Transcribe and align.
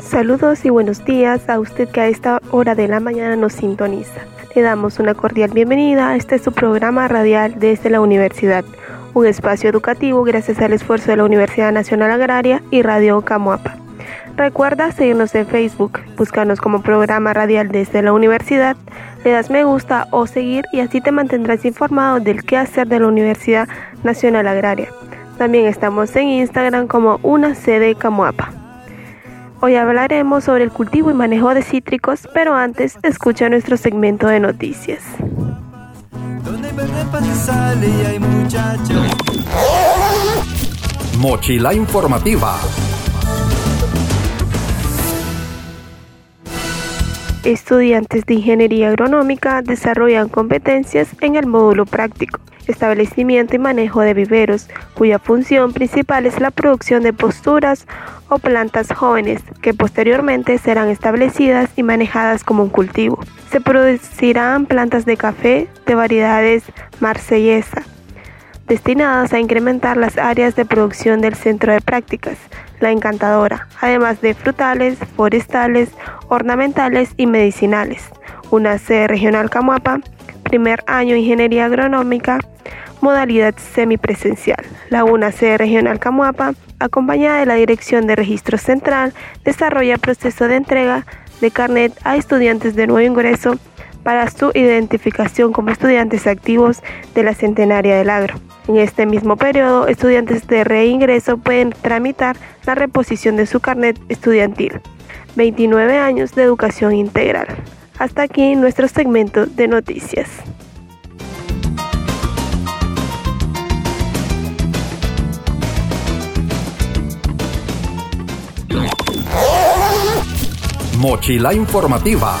Saludos 0.00 0.64
y 0.64 0.70
buenos 0.70 1.04
días 1.04 1.48
a 1.48 1.60
usted 1.60 1.88
que 1.88 2.00
a 2.00 2.08
esta 2.08 2.40
hora 2.50 2.74
de 2.74 2.88
la 2.88 2.98
mañana 2.98 3.36
nos 3.36 3.52
sintoniza. 3.52 4.20
Le 4.54 4.62
damos 4.62 4.98
una 4.98 5.14
cordial 5.14 5.50
bienvenida 5.52 6.08
a 6.08 6.16
este 6.16 6.38
su 6.38 6.50
programa 6.50 7.06
radial 7.06 7.54
desde 7.60 7.88
la 7.88 8.00
universidad, 8.00 8.64
un 9.14 9.26
espacio 9.26 9.70
educativo 9.70 10.24
gracias 10.24 10.60
al 10.60 10.72
esfuerzo 10.72 11.12
de 11.12 11.18
la 11.18 11.24
Universidad 11.24 11.72
Nacional 11.72 12.10
Agraria 12.10 12.62
y 12.70 12.82
Radio 12.82 13.20
Camuapa. 13.20 13.76
Recuerda 14.36 14.92
seguirnos 14.92 15.34
en 15.34 15.46
Facebook, 15.46 16.00
buscarnos 16.16 16.60
como 16.60 16.82
programa 16.82 17.32
radial 17.32 17.68
desde 17.68 18.02
la 18.02 18.12
universidad, 18.12 18.76
le 19.24 19.30
das 19.30 19.50
me 19.50 19.64
gusta 19.64 20.06
o 20.10 20.26
seguir 20.26 20.64
y 20.72 20.80
así 20.80 21.00
te 21.00 21.12
mantendrás 21.12 21.64
informado 21.64 22.20
del 22.20 22.44
quehacer 22.44 22.88
de 22.88 23.00
la 23.00 23.08
Universidad 23.08 23.68
Nacional 24.02 24.46
Agraria. 24.46 24.88
También 25.38 25.66
estamos 25.66 26.14
en 26.16 26.28
Instagram 26.28 26.88
como 26.88 27.20
una 27.22 27.54
sede 27.54 27.94
Camuapa. 27.94 28.52
Hoy 29.60 29.76
hablaremos 29.76 30.44
sobre 30.44 30.64
el 30.64 30.72
cultivo 30.72 31.10
y 31.12 31.14
manejo 31.14 31.54
de 31.54 31.62
cítricos, 31.62 32.28
pero 32.34 32.54
antes 32.54 32.98
escucha 33.04 33.48
nuestro 33.48 33.76
segmento 33.76 34.26
de 34.26 34.40
noticias. 34.40 35.02
Mochila 41.18 41.72
informativa. 41.72 42.56
Estudiantes 47.44 48.26
de 48.26 48.34
ingeniería 48.34 48.88
agronómica 48.88 49.62
desarrollan 49.62 50.28
competencias 50.28 51.08
en 51.20 51.36
el 51.36 51.46
módulo 51.46 51.86
práctico 51.86 52.40
establecimiento 52.68 53.56
y 53.56 53.58
manejo 53.58 54.00
de 54.02 54.14
viveros, 54.14 54.68
cuya 54.94 55.18
función 55.18 55.72
principal 55.72 56.26
es 56.26 56.40
la 56.40 56.50
producción 56.50 57.02
de 57.02 57.12
posturas 57.12 57.86
o 58.28 58.38
plantas 58.38 58.92
jóvenes 58.92 59.42
que 59.62 59.74
posteriormente 59.74 60.58
serán 60.58 60.88
establecidas 60.88 61.70
y 61.76 61.82
manejadas 61.82 62.44
como 62.44 62.62
un 62.62 62.68
cultivo. 62.68 63.18
Se 63.50 63.60
producirán 63.60 64.66
plantas 64.66 65.06
de 65.06 65.16
café 65.16 65.68
de 65.86 65.94
variedades 65.94 66.64
marsellesa, 67.00 67.82
destinadas 68.68 69.32
a 69.32 69.40
incrementar 69.40 69.96
las 69.96 70.18
áreas 70.18 70.54
de 70.54 70.64
producción 70.64 71.20
del 71.20 71.34
centro 71.34 71.72
de 71.72 71.80
prácticas, 71.80 72.36
la 72.80 72.90
encantadora, 72.90 73.66
además 73.80 74.20
de 74.20 74.34
frutales, 74.34 74.98
forestales, 75.16 75.90
ornamentales 76.28 77.10
y 77.16 77.26
medicinales. 77.26 78.04
Una 78.50 78.78
sede 78.78 79.08
regional 79.08 79.50
Camuapa, 79.50 80.00
primer 80.42 80.84
año 80.86 81.16
Ingeniería 81.16 81.66
Agronómica, 81.66 82.38
modalidad 83.00 83.54
semipresencial. 83.56 84.64
La 84.90 85.04
UNAC 85.04 85.40
Regional 85.56 85.98
Camuapa, 85.98 86.54
acompañada 86.78 87.40
de 87.40 87.46
la 87.46 87.54
Dirección 87.54 88.06
de 88.06 88.16
Registro 88.16 88.58
Central, 88.58 89.12
desarrolla 89.44 89.98
proceso 89.98 90.48
de 90.48 90.56
entrega 90.56 91.06
de 91.40 91.50
carnet 91.50 91.92
a 92.04 92.16
estudiantes 92.16 92.74
de 92.74 92.86
nuevo 92.86 93.06
ingreso 93.06 93.58
para 94.02 94.30
su 94.30 94.50
identificación 94.54 95.52
como 95.52 95.70
estudiantes 95.70 96.26
activos 96.26 96.82
de 97.14 97.22
la 97.22 97.34
Centenaria 97.34 97.96
del 97.96 98.10
Agro. 98.10 98.34
En 98.68 98.76
este 98.76 99.06
mismo 99.06 99.36
periodo, 99.36 99.86
estudiantes 99.86 100.46
de 100.46 100.64
reingreso 100.64 101.38
pueden 101.38 101.70
tramitar 101.70 102.36
la 102.66 102.74
reposición 102.74 103.36
de 103.36 103.46
su 103.46 103.60
carnet 103.60 103.98
estudiantil. 104.08 104.80
29 105.36 105.98
años 105.98 106.34
de 106.34 106.42
educación 106.42 106.92
integral. 106.94 107.46
Hasta 107.98 108.22
aquí 108.22 108.54
nuestro 108.56 108.88
segmento 108.88 109.46
de 109.46 109.68
noticias. 109.68 110.28
Mochila 120.98 121.54
informativa. 121.54 122.40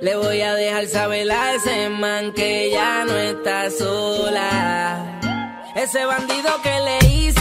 Le 0.00 0.14
voy 0.14 0.40
a 0.42 0.54
dejar 0.54 0.86
saber 0.86 1.30
a 1.30 1.54
ese 1.54 1.88
man 1.88 2.32
que 2.32 2.70
ya 2.70 3.04
no 3.04 3.16
está 3.16 3.70
sola. 3.70 5.20
Ese 5.74 6.04
bandido 6.04 6.50
que 6.62 6.80
le 6.80 6.98
hizo 7.14 7.35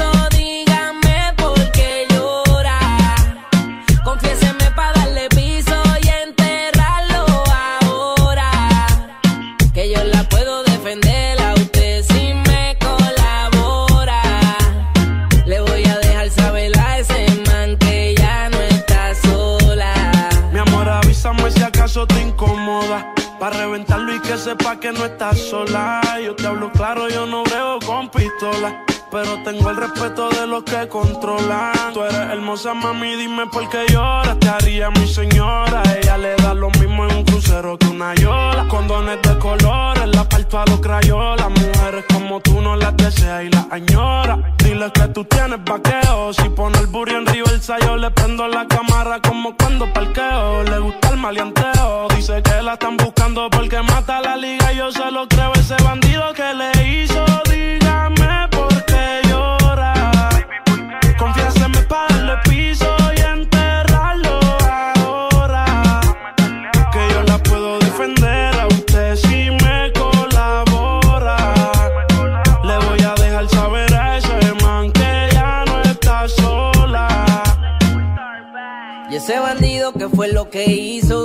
Para 23.46 23.58
reventarlo 23.58 24.12
y 24.12 24.20
que 24.22 24.40
sepa 24.40 24.80
que 24.80 24.92
no 24.92 25.06
estás 25.06 25.38
sola. 25.38 26.02
Yo 26.20 26.36
te 26.36 26.48
hablo 26.48 26.72
claro, 26.72 27.08
yo 27.10 27.28
no 27.28 27.44
veo 27.44 27.78
con 27.86 28.10
pistola. 28.10 28.84
Pero 29.12 29.44
tengo 29.44 29.70
el 29.70 29.78
respeto 29.78 30.30
de 30.30 30.48
los 30.48 30.64
que 30.64 30.88
controlan. 30.88 31.94
Tú 31.94 32.02
eres 32.02 32.16
hermosa, 32.16 32.74
mami, 32.74 33.16
dime 33.16 33.46
por 33.46 33.70
qué 33.70 33.86
lloras. 33.88 34.40
Te 34.40 34.50
haría 34.50 34.90
mi 34.90 35.08
señora. 35.08 35.84
Ella 35.96 36.18
le 36.18 36.36
da 36.38 36.56
lo 36.56 36.72
mismo 36.72 37.06
en 37.06 37.18
un 37.18 37.24
crucero 37.24 37.78
que 37.78 37.86
una 37.86 38.16
yola. 38.16 38.68
Condones 38.68 39.22
de 39.22 39.38
colores, 39.38 40.08
la 40.08 40.28
parto 40.28 40.58
a 40.58 40.66
los 40.66 40.80
crayolas. 40.80 41.48
Mujeres 41.48 42.04
como 42.12 42.40
tú 42.40 42.60
no 42.62 42.76
las 42.76 42.98
deseas 42.98 43.44
y 43.44 43.50
las 43.50 43.68
añora. 43.70 44.56
Dile 44.58 44.92
que 44.92 45.08
tú 45.10 45.24
tienes 45.24 45.64
vaqueo. 45.64 46.34
Si 46.34 46.50
pone 46.50 46.80
el 46.80 46.88
burro 46.88 47.20
en 47.20 47.28
el 47.28 47.46
yo 47.84 47.96
le 47.96 48.10
prendo 48.10 48.48
la 48.48 48.68
cámara 48.68 49.22
como 49.22 49.56
cuando 49.56 49.86
parqueo. 49.94 50.64
Le 50.64 50.80
gusta 50.80 51.10
el 51.10 51.18
maleanteo. 51.18 51.75
Están 52.75 52.97
buscando 52.97 53.50
porque 53.50 53.81
mata 53.81 54.19
la 54.19 54.36
liga. 54.36 54.74
Yo 54.74 54.91
se 54.91 55.09
lo 55.09 55.25
creo, 55.30 55.53
ese 55.53 55.75
bandido 55.81 56.34
que 56.34 56.53
le 56.53 56.72
hizo. 56.86 57.24
Dígame 57.50 58.50
por 58.52 58.84
qué 58.84 59.22
llora. 59.30 60.29
Confiéseme 61.17 61.82
para 61.84 62.14
darle 62.14 62.34
piso 62.44 62.94
y 63.16 63.22
enterrarlo 63.22 64.40
ahora. 64.70 66.02
Que 66.91 67.14
yo 67.14 67.23
la 67.23 67.38
puedo 67.38 67.79
defender 67.79 68.53
a 68.59 68.67
usted 68.67 69.16
si 69.16 69.52
me 69.52 69.94
colabora. 69.94 71.38
Le 72.61 72.78
voy 72.85 73.02
a 73.03 73.16
dejar 73.16 73.47
saber 73.47 73.94
a 73.94 74.17
ese 74.17 74.53
man 74.66 74.91
que 74.91 75.29
ya 75.32 75.64
no 75.66 75.82
está 75.84 76.28
sola. 76.28 77.08
Y 79.09 79.16
ese 79.16 79.40
bandido 79.40 79.94
que 79.94 80.09
fue 80.09 80.28
lo 80.28 80.50
que 80.50 80.66
hizo. 80.66 81.25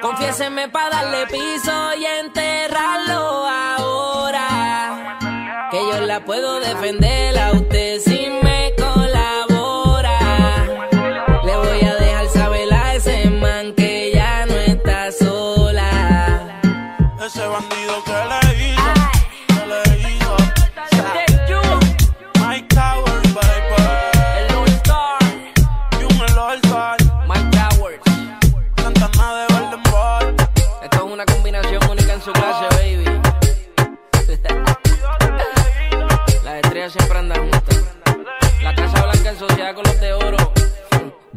Confiéseme 0.00 0.68
para 0.68 0.90
darle 0.90 1.26
piso 1.26 1.94
y 1.98 2.04
enterrarlo 2.04 3.46
ahora. 3.48 5.18
Que 5.70 5.78
yo 5.78 6.00
la 6.06 6.20
puedo 6.24 6.60
defender 6.60 7.36
a 7.38 7.52
usted 7.52 7.98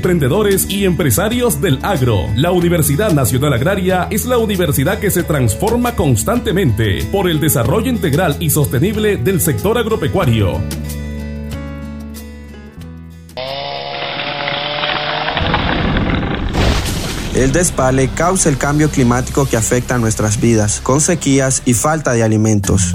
emprendedores 0.00 0.66
y 0.70 0.86
empresarios 0.86 1.60
del 1.60 1.78
agro. 1.82 2.24
La 2.34 2.52
Universidad 2.52 3.12
Nacional 3.12 3.52
Agraria 3.52 4.08
es 4.10 4.24
la 4.24 4.38
universidad 4.38 4.98
que 4.98 5.10
se 5.10 5.24
transforma 5.24 5.94
constantemente 5.94 7.04
por 7.12 7.28
el 7.28 7.38
desarrollo 7.38 7.90
integral 7.90 8.38
y 8.40 8.48
sostenible 8.48 9.18
del 9.18 9.42
sector 9.42 9.76
agropecuario. 9.76 10.58
El 17.34 17.52
despale 17.52 18.08
causa 18.08 18.48
el 18.48 18.56
cambio 18.56 18.88
climático 18.88 19.46
que 19.46 19.58
afecta 19.58 19.96
a 19.96 19.98
nuestras 19.98 20.40
vidas, 20.40 20.80
con 20.80 21.02
sequías 21.02 21.60
y 21.66 21.74
falta 21.74 22.14
de 22.14 22.22
alimentos. 22.22 22.94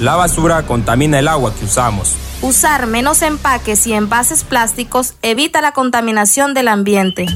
La 0.00 0.14
basura 0.14 0.62
contamina 0.62 1.18
el 1.18 1.26
agua 1.26 1.52
que 1.54 1.64
usamos. 1.64 2.14
Usar 2.40 2.86
menos 2.86 3.22
empaques 3.22 3.84
y 3.88 3.94
envases 3.94 4.44
plásticos 4.44 5.14
evita 5.22 5.60
la 5.60 5.72
contaminación 5.72 6.54
del 6.54 6.68
ambiente. 6.68 7.26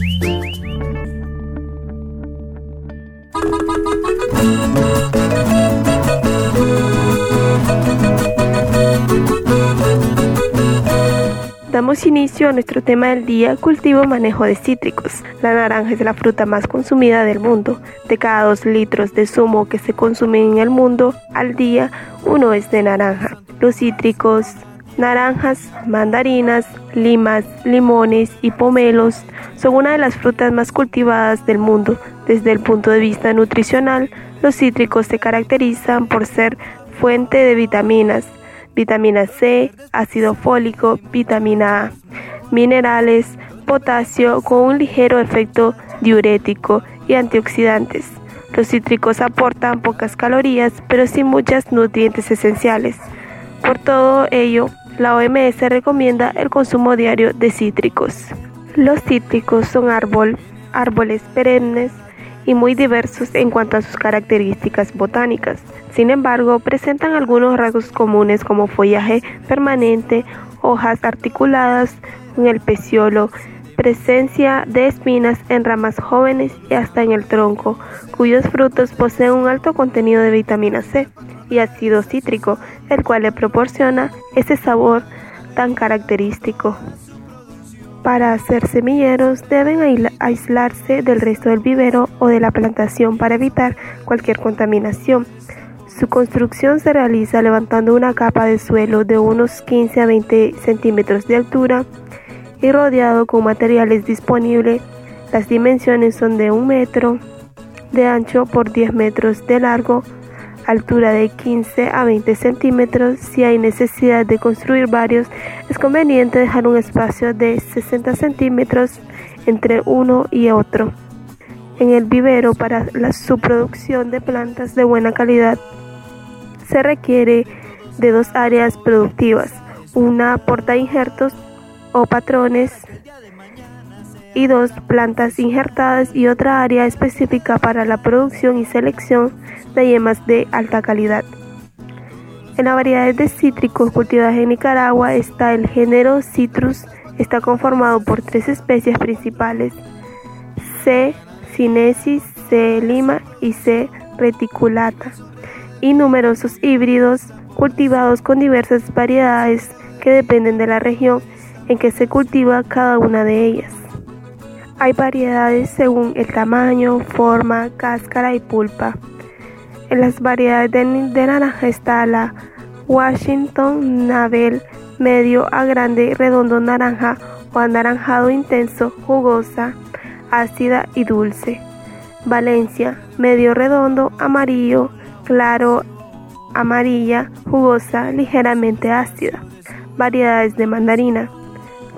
Damos 11.82 12.06
inicio 12.06 12.48
a 12.48 12.52
nuestro 12.52 12.80
tema 12.80 13.08
del 13.08 13.26
día, 13.26 13.56
cultivo 13.56 14.04
manejo 14.04 14.44
de 14.44 14.54
cítricos. 14.54 15.24
La 15.42 15.52
naranja 15.52 15.94
es 15.94 16.00
la 16.00 16.14
fruta 16.14 16.46
más 16.46 16.68
consumida 16.68 17.24
del 17.24 17.40
mundo. 17.40 17.80
De 18.08 18.18
cada 18.18 18.44
dos 18.44 18.64
litros 18.64 19.14
de 19.14 19.26
zumo 19.26 19.68
que 19.68 19.80
se 19.80 19.92
consumen 19.92 20.52
en 20.52 20.58
el 20.58 20.70
mundo 20.70 21.12
al 21.34 21.56
día, 21.56 21.90
uno 22.24 22.52
es 22.52 22.70
de 22.70 22.84
naranja. 22.84 23.36
Los 23.58 23.78
cítricos, 23.78 24.46
naranjas, 24.96 25.72
mandarinas, 25.84 26.66
limas, 26.94 27.44
limones 27.64 28.30
y 28.42 28.52
pomelos 28.52 29.24
son 29.56 29.74
una 29.74 29.90
de 29.90 29.98
las 29.98 30.14
frutas 30.14 30.52
más 30.52 30.70
cultivadas 30.70 31.44
del 31.46 31.58
mundo. 31.58 31.98
Desde 32.28 32.52
el 32.52 32.60
punto 32.60 32.92
de 32.92 33.00
vista 33.00 33.32
nutricional, 33.32 34.08
los 34.40 34.54
cítricos 34.54 35.08
se 35.08 35.18
caracterizan 35.18 36.06
por 36.06 36.26
ser 36.26 36.56
fuente 37.00 37.38
de 37.38 37.56
vitaminas, 37.56 38.24
vitamina 38.74 39.26
C, 39.26 39.72
ácido 39.92 40.34
fólico, 40.34 40.98
vitamina 41.10 41.84
A, 41.84 41.92
minerales, 42.50 43.26
potasio 43.66 44.42
con 44.42 44.62
un 44.62 44.78
ligero 44.78 45.18
efecto 45.18 45.74
diurético 46.00 46.82
y 47.08 47.14
antioxidantes. 47.14 48.06
Los 48.54 48.68
cítricos 48.68 49.20
aportan 49.20 49.80
pocas 49.80 50.16
calorías, 50.16 50.72
pero 50.88 51.06
sí 51.06 51.24
muchas 51.24 51.72
nutrientes 51.72 52.30
esenciales. 52.30 52.96
Por 53.62 53.78
todo 53.78 54.26
ello, 54.30 54.66
la 54.98 55.16
OMS 55.16 55.58
recomienda 55.60 56.32
el 56.34 56.50
consumo 56.50 56.96
diario 56.96 57.32
de 57.32 57.50
cítricos. 57.50 58.26
Los 58.74 59.00
cítricos 59.02 59.68
son 59.68 59.88
árbol, 59.88 60.36
árboles 60.72 61.22
perennes 61.34 61.92
y 62.46 62.54
muy 62.54 62.74
diversos 62.74 63.34
en 63.34 63.50
cuanto 63.50 63.76
a 63.76 63.82
sus 63.82 63.96
características 63.96 64.92
botánicas. 64.94 65.60
Sin 65.92 66.10
embargo, 66.10 66.58
presentan 66.58 67.12
algunos 67.12 67.56
rasgos 67.56 67.90
comunes 67.92 68.44
como 68.44 68.66
follaje 68.66 69.22
permanente, 69.48 70.24
hojas 70.60 71.02
articuladas 71.04 71.94
con 72.34 72.46
el 72.46 72.60
peciolo, 72.60 73.30
presencia 73.76 74.64
de 74.66 74.86
espinas 74.86 75.38
en 75.48 75.64
ramas 75.64 75.98
jóvenes 75.98 76.52
y 76.70 76.74
hasta 76.74 77.02
en 77.02 77.12
el 77.12 77.24
tronco, 77.24 77.78
cuyos 78.16 78.46
frutos 78.48 78.92
poseen 78.92 79.32
un 79.32 79.48
alto 79.48 79.74
contenido 79.74 80.22
de 80.22 80.30
vitamina 80.30 80.82
C 80.82 81.08
y 81.50 81.58
ácido 81.58 82.02
cítrico, 82.02 82.58
el 82.88 83.02
cual 83.02 83.22
le 83.22 83.32
proporciona 83.32 84.10
ese 84.36 84.56
sabor 84.56 85.02
tan 85.54 85.74
característico. 85.74 86.76
Para 88.02 88.32
hacer 88.32 88.66
semilleros 88.66 89.48
deben 89.48 90.08
aislarse 90.18 91.02
del 91.02 91.20
resto 91.20 91.50
del 91.50 91.60
vivero 91.60 92.08
o 92.18 92.26
de 92.26 92.40
la 92.40 92.50
plantación 92.50 93.16
para 93.16 93.36
evitar 93.36 93.76
cualquier 94.04 94.40
contaminación. 94.40 95.24
Su 95.86 96.08
construcción 96.08 96.80
se 96.80 96.92
realiza 96.92 97.42
levantando 97.42 97.94
una 97.94 98.12
capa 98.12 98.44
de 98.44 98.58
suelo 98.58 99.04
de 99.04 99.18
unos 99.18 99.62
15 99.62 100.00
a 100.00 100.06
20 100.06 100.54
centímetros 100.64 101.28
de 101.28 101.36
altura 101.36 101.84
y 102.60 102.72
rodeado 102.72 103.26
con 103.26 103.44
materiales 103.44 104.04
disponibles. 104.04 104.82
Las 105.32 105.48
dimensiones 105.48 106.16
son 106.16 106.38
de 106.38 106.50
un 106.50 106.66
metro 106.66 107.20
de 107.92 108.06
ancho 108.06 108.46
por 108.46 108.72
10 108.72 108.94
metros 108.94 109.46
de 109.46 109.60
largo, 109.60 110.02
altura 110.66 111.12
de 111.12 111.28
15 111.28 111.88
a 111.88 112.04
20 112.04 112.34
centímetros. 112.34 113.18
Si 113.18 113.44
hay 113.44 113.58
necesidad 113.58 114.26
de 114.26 114.38
construir 114.38 114.86
varios, 114.86 115.26
es 115.68 115.78
conveniente 115.78 116.38
dejar 116.38 116.66
un 116.66 116.76
espacio 116.76 117.34
de 117.34 117.60
60 117.60 118.16
centímetros 118.16 119.00
entre 119.46 119.82
uno 119.84 120.26
y 120.30 120.50
otro. 120.50 120.92
En 121.78 121.90
el 121.90 122.04
vivero 122.04 122.54
para 122.54 122.86
la, 122.92 123.12
su 123.12 123.38
producción 123.38 124.10
de 124.10 124.20
plantas 124.20 124.74
de 124.74 124.84
buena 124.84 125.12
calidad 125.12 125.58
se 126.68 126.82
requiere 126.82 127.46
de 127.98 128.10
dos 128.10 128.28
áreas 128.34 128.76
productivas, 128.76 129.52
una 129.94 130.38
porta 130.38 130.76
injertos 130.76 131.32
o 131.92 132.06
patrones 132.06 132.72
y 134.34 134.46
dos 134.46 134.72
plantas 134.86 135.38
injertadas 135.38 136.14
y 136.14 136.28
otra 136.28 136.62
área 136.62 136.86
específica 136.86 137.58
para 137.58 137.84
la 137.84 138.02
producción 138.02 138.58
y 138.58 138.64
selección 138.64 139.32
de 139.74 139.88
yemas 139.88 140.24
de 140.26 140.48
alta 140.52 140.82
calidad. 140.82 141.24
En 142.56 142.66
las 142.66 142.74
variedades 142.74 143.16
de 143.16 143.28
cítricos 143.28 143.90
cultivadas 143.90 144.34
en 144.36 144.50
Nicaragua 144.50 145.14
está 145.14 145.54
el 145.54 145.68
género 145.68 146.20
Citrus, 146.22 146.84
está 147.18 147.40
conformado 147.40 148.00
por 148.00 148.22
tres 148.22 148.48
especies 148.48 148.98
principales, 148.98 149.72
C. 150.84 151.14
cinesis, 151.54 152.22
C. 152.48 152.80
lima 152.82 153.22
y 153.40 153.52
C. 153.52 153.88
reticulata, 154.18 155.12
y 155.80 155.94
numerosos 155.94 156.62
híbridos 156.62 157.22
cultivados 157.54 158.22
con 158.22 158.38
diversas 158.38 158.92
variedades 158.94 159.70
que 160.00 160.10
dependen 160.10 160.58
de 160.58 160.66
la 160.66 160.78
región 160.78 161.22
en 161.68 161.78
que 161.78 161.90
se 161.90 162.08
cultiva 162.08 162.62
cada 162.64 162.98
una 162.98 163.24
de 163.24 163.46
ellas. 163.46 163.81
Hay 164.82 164.94
variedades 164.94 165.70
según 165.70 166.12
el 166.16 166.26
tamaño, 166.26 166.98
forma, 166.98 167.70
cáscara 167.76 168.34
y 168.34 168.40
pulpa. 168.40 168.96
En 169.90 170.00
las 170.00 170.18
variedades 170.18 170.72
de, 170.72 170.84
naranja 171.24 171.68
está 171.68 172.04
la 172.04 172.34
Washington 172.88 174.08
Navel 174.08 174.60
medio 174.98 175.46
a 175.54 175.66
grande, 175.66 176.16
redondo 176.18 176.58
naranja 176.58 177.16
o 177.52 177.60
anaranjado 177.60 178.28
intenso, 178.28 178.92
jugosa, 179.06 179.74
ácida 180.32 180.88
y 180.96 181.04
dulce. 181.04 181.60
Valencia, 182.24 182.98
medio 183.18 183.54
redondo, 183.54 184.10
amarillo, 184.18 184.90
claro, 185.22 185.84
amarilla, 186.54 187.30
jugosa, 187.48 188.10
ligeramente 188.10 188.90
ácida. 188.90 189.44
Variedades 189.96 190.56
de 190.56 190.66
mandarina. 190.66 191.30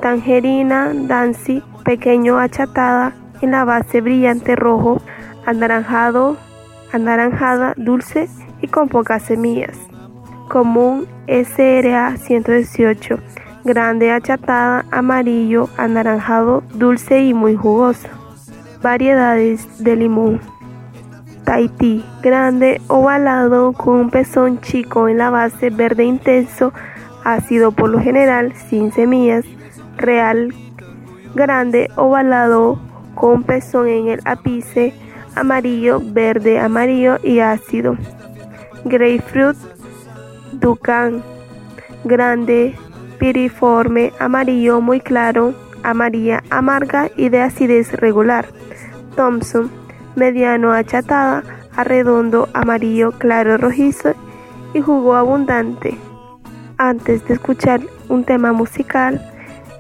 Tangerina, 0.03 0.93
Dancy, 0.93 1.62
pequeño 1.85 2.38
achatada 2.38 3.12
en 3.41 3.53
la 3.53 3.64
base 3.64 4.00
brillante 4.00 4.57
rojo, 4.57 5.00
anaranjado, 5.47 6.37
anaranjada, 6.93 7.75
dulce 7.76 8.29
y 8.61 8.69
con 8.69 8.88
pocas 8.88 9.23
semillas. 9.23 9.79
Común 10.49 11.07
SRA 11.26 12.17
118, 12.17 13.19
grande 13.64 14.11
achatada, 14.11 14.85
amarillo, 14.91 15.69
anaranjado, 15.76 16.62
dulce 16.75 17.23
y 17.23 17.35
muy 17.35 17.55
jugosa. 17.55 18.09
Variedades 18.83 19.83
de 19.83 19.97
limón. 19.97 20.41
Tahití, 21.45 22.05
grande, 22.23 22.81
ovalado, 22.88 23.73
con 23.73 23.97
un 23.97 24.11
pezón 24.11 24.61
chico 24.61 25.09
en 25.09 25.19
la 25.19 25.31
base, 25.31 25.71
verde 25.71 26.05
intenso, 26.05 26.73
ácido 27.25 27.73
por 27.73 27.91
lo 27.91 28.00
general, 28.00 28.55
sin 28.55 28.93
semillas. 28.93 29.45
Real, 29.97 30.55
grande, 31.35 31.91
ovalado, 31.97 32.79
con 33.14 33.43
pezón 33.43 33.88
en 33.88 34.09
el 34.09 34.21
ápice, 34.25 34.95
amarillo, 35.35 36.00
verde, 36.03 36.59
amarillo 36.59 37.19
y 37.23 37.41
ácido. 37.41 37.97
Grapefruit, 38.85 39.57
Ducan, 40.53 41.23
grande, 42.05 42.75
piriforme, 43.19 44.12
amarillo 44.19 44.81
muy 44.81 45.00
claro, 45.00 45.55
amarilla 45.83 46.43
amarga 46.50 47.11
y 47.17 47.29
de 47.29 47.43
acidez 47.43 47.93
regular. 47.93 48.47
Thompson, 49.17 49.71
mediano 50.17 50.73
achatada, 50.73 51.43
arredondo, 51.76 52.49
amarillo 52.55 53.12
claro 53.12 53.57
rojizo 53.59 54.14
y 54.75 54.81
jugo 54.81 55.14
abundante. 55.14 55.97
Antes 56.79 57.26
de 57.26 57.35
escuchar 57.35 57.81
un 58.09 58.25
tema 58.25 58.53
musical, 58.53 59.21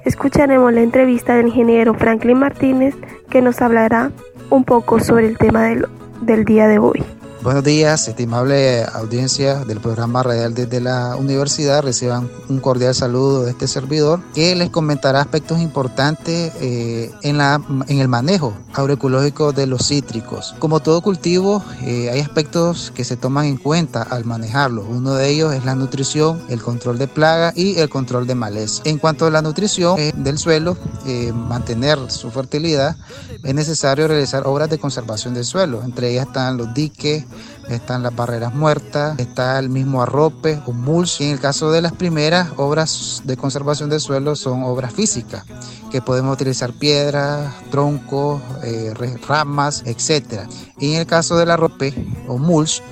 escucharemos 0.04 0.72
la 0.72 0.82
entrevista 0.82 1.36
del 1.36 1.48
ingeniero 1.48 1.94
Franklin 1.94 2.38
Martínez 2.38 2.94
que 3.30 3.42
nos 3.42 3.60
hablará 3.62 4.10
un 4.50 4.64
poco 4.64 5.00
sobre 5.00 5.26
el 5.26 5.38
tema 5.38 5.64
del, 5.64 5.86
del 6.20 6.44
día 6.44 6.68
de 6.68 6.78
hoy. 6.78 7.02
Buenos 7.44 7.62
días, 7.62 8.08
estimable 8.08 8.84
audiencia 8.84 9.66
del 9.66 9.78
programa 9.78 10.22
radial 10.22 10.54
desde 10.54 10.80
la 10.80 11.14
universidad. 11.14 11.82
Reciban 11.82 12.30
un 12.48 12.58
cordial 12.58 12.94
saludo 12.94 13.44
de 13.44 13.50
este 13.50 13.68
servidor 13.68 14.22
que 14.32 14.56
les 14.56 14.70
comentará 14.70 15.20
aspectos 15.20 15.60
importantes 15.60 16.54
eh, 16.62 17.10
en, 17.20 17.36
la, 17.36 17.60
en 17.86 17.98
el 17.98 18.08
manejo 18.08 18.54
agroecológico 18.72 19.52
de 19.52 19.66
los 19.66 19.86
cítricos. 19.86 20.54
Como 20.58 20.80
todo 20.80 21.02
cultivo, 21.02 21.62
eh, 21.82 22.08
hay 22.10 22.20
aspectos 22.20 22.90
que 22.94 23.04
se 23.04 23.18
toman 23.18 23.44
en 23.44 23.58
cuenta 23.58 24.00
al 24.00 24.24
manejarlo. 24.24 24.82
Uno 24.82 25.12
de 25.12 25.28
ellos 25.28 25.52
es 25.52 25.66
la 25.66 25.74
nutrición, 25.74 26.40
el 26.48 26.62
control 26.62 26.96
de 26.96 27.08
plaga 27.08 27.52
y 27.54 27.78
el 27.78 27.90
control 27.90 28.26
de 28.26 28.36
maleza. 28.36 28.80
En 28.86 28.96
cuanto 28.96 29.26
a 29.26 29.30
la 29.30 29.42
nutrición 29.42 29.98
eh, 29.98 30.14
del 30.16 30.38
suelo, 30.38 30.78
mantener 31.34 31.98
su 32.10 32.30
fertilidad, 32.30 32.96
es 33.42 33.54
necesario 33.54 34.08
realizar 34.08 34.46
obras 34.46 34.70
de 34.70 34.78
conservación 34.78 35.34
del 35.34 35.44
suelo. 35.44 35.82
Entre 35.84 36.10
ellas 36.10 36.28
están 36.28 36.56
los 36.56 36.72
diques, 36.72 37.26
están 37.68 38.02
las 38.02 38.14
barreras 38.14 38.54
muertas, 38.54 39.18
está 39.18 39.58
el 39.58 39.68
mismo 39.68 40.02
arrope 40.02 40.60
o 40.66 40.72
mulch. 40.72 41.20
en 41.20 41.30
el 41.30 41.40
caso 41.40 41.70
de 41.70 41.82
las 41.82 41.92
primeras 41.92 42.50
obras 42.56 43.22
de 43.24 43.36
conservación 43.36 43.90
del 43.90 44.00
suelo 44.00 44.36
son 44.36 44.62
obras 44.64 44.92
físicas, 44.92 45.44
que 45.90 46.02
podemos 46.02 46.34
utilizar 46.34 46.72
piedras, 46.72 47.52
troncos, 47.70 48.42
eh, 48.62 48.92
ramas, 49.26 49.82
etc. 49.86 50.48
Y 50.78 50.94
en 50.94 51.00
el 51.00 51.06
caso 51.06 51.36
del 51.36 51.50
arrope 51.50 51.94
o 52.28 52.38
mulch, 52.38 52.82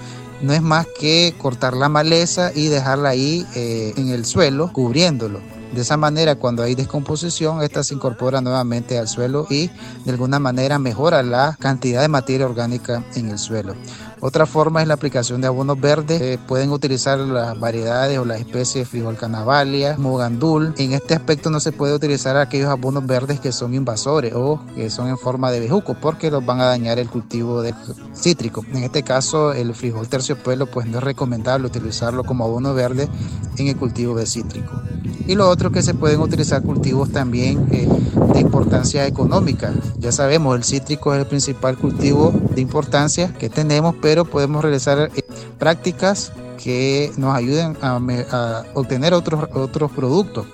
no 0.42 0.52
es 0.52 0.62
más 0.62 0.86
que 0.98 1.34
cortar 1.38 1.74
la 1.74 1.88
maleza 1.88 2.50
y 2.54 2.66
dejarla 2.66 3.10
ahí 3.10 3.46
eh, 3.54 3.94
en 3.96 4.08
el 4.08 4.24
suelo, 4.24 4.72
cubriéndolo. 4.72 5.40
De 5.72 5.80
esa 5.80 5.96
manera, 5.96 6.34
cuando 6.34 6.62
hay 6.62 6.74
descomposición, 6.74 7.62
esta 7.62 7.82
se 7.82 7.94
incorpora 7.94 8.42
nuevamente 8.42 8.98
al 8.98 9.08
suelo 9.08 9.46
y 9.48 9.68
de 10.04 10.10
alguna 10.10 10.38
manera 10.38 10.78
mejora 10.78 11.22
la 11.22 11.56
cantidad 11.58 12.02
de 12.02 12.08
materia 12.08 12.44
orgánica 12.44 13.02
en 13.14 13.30
el 13.30 13.38
suelo. 13.38 13.74
Otra 14.24 14.46
forma 14.46 14.80
es 14.80 14.86
la 14.86 14.94
aplicación 14.94 15.40
de 15.40 15.48
abonos 15.48 15.80
verdes. 15.80 16.38
pueden 16.46 16.70
utilizar 16.70 17.18
las 17.18 17.58
variedades 17.58 18.20
o 18.20 18.24
las 18.24 18.38
especies 18.38 18.86
frijol 18.86 19.16
canavalia, 19.16 19.96
mogandul. 19.98 20.74
En 20.78 20.92
este 20.92 21.14
aspecto 21.14 21.50
no 21.50 21.58
se 21.58 21.72
puede 21.72 21.92
utilizar 21.92 22.36
aquellos 22.36 22.68
abonos 22.68 23.04
verdes 23.04 23.40
que 23.40 23.50
son 23.50 23.74
invasores 23.74 24.32
o 24.36 24.64
que 24.76 24.90
son 24.90 25.08
en 25.08 25.18
forma 25.18 25.50
de 25.50 25.58
bejuco 25.58 25.96
porque 26.00 26.30
los 26.30 26.46
van 26.46 26.60
a 26.60 26.66
dañar 26.66 27.00
el 27.00 27.10
cultivo 27.10 27.62
de 27.62 27.74
cítrico. 28.14 28.64
En 28.72 28.84
este 28.84 29.02
caso, 29.02 29.54
el 29.54 29.74
frijol 29.74 30.06
terciopelo 30.06 30.66
pues 30.66 30.86
no 30.86 30.98
es 30.98 31.04
recomendable 31.04 31.66
utilizarlo 31.66 32.22
como 32.22 32.44
abono 32.44 32.74
verde 32.74 33.08
en 33.56 33.66
el 33.66 33.76
cultivo 33.76 34.14
de 34.14 34.26
cítrico. 34.26 34.80
Y 35.26 35.34
lo 35.34 35.48
otro 35.48 35.72
que 35.72 35.82
se 35.82 35.94
pueden 35.94 36.20
utilizar 36.20 36.62
cultivos 36.62 37.10
también 37.10 37.66
eh, 37.72 37.88
de 38.34 38.40
importancia 38.40 39.06
económica. 39.06 39.72
Ya 39.98 40.12
sabemos, 40.12 40.56
el 40.56 40.64
cítrico 40.64 41.12
es 41.12 41.20
el 41.20 41.26
principal 41.26 41.76
cultivo 41.76 42.32
de 42.54 42.60
importancia 42.60 43.32
que 43.34 43.48
tenemos, 43.48 43.94
pero 44.00 44.11
podemos 44.24 44.62
realizar 44.62 45.10
eh, 45.14 45.22
prácticas 45.58 46.32
que 46.62 47.10
nos 47.16 47.34
ayuden 47.34 47.76
a, 47.82 48.62
obtener 48.74 49.14
otros, 49.14 49.48
otros 49.54 49.90
productos. 49.90 50.46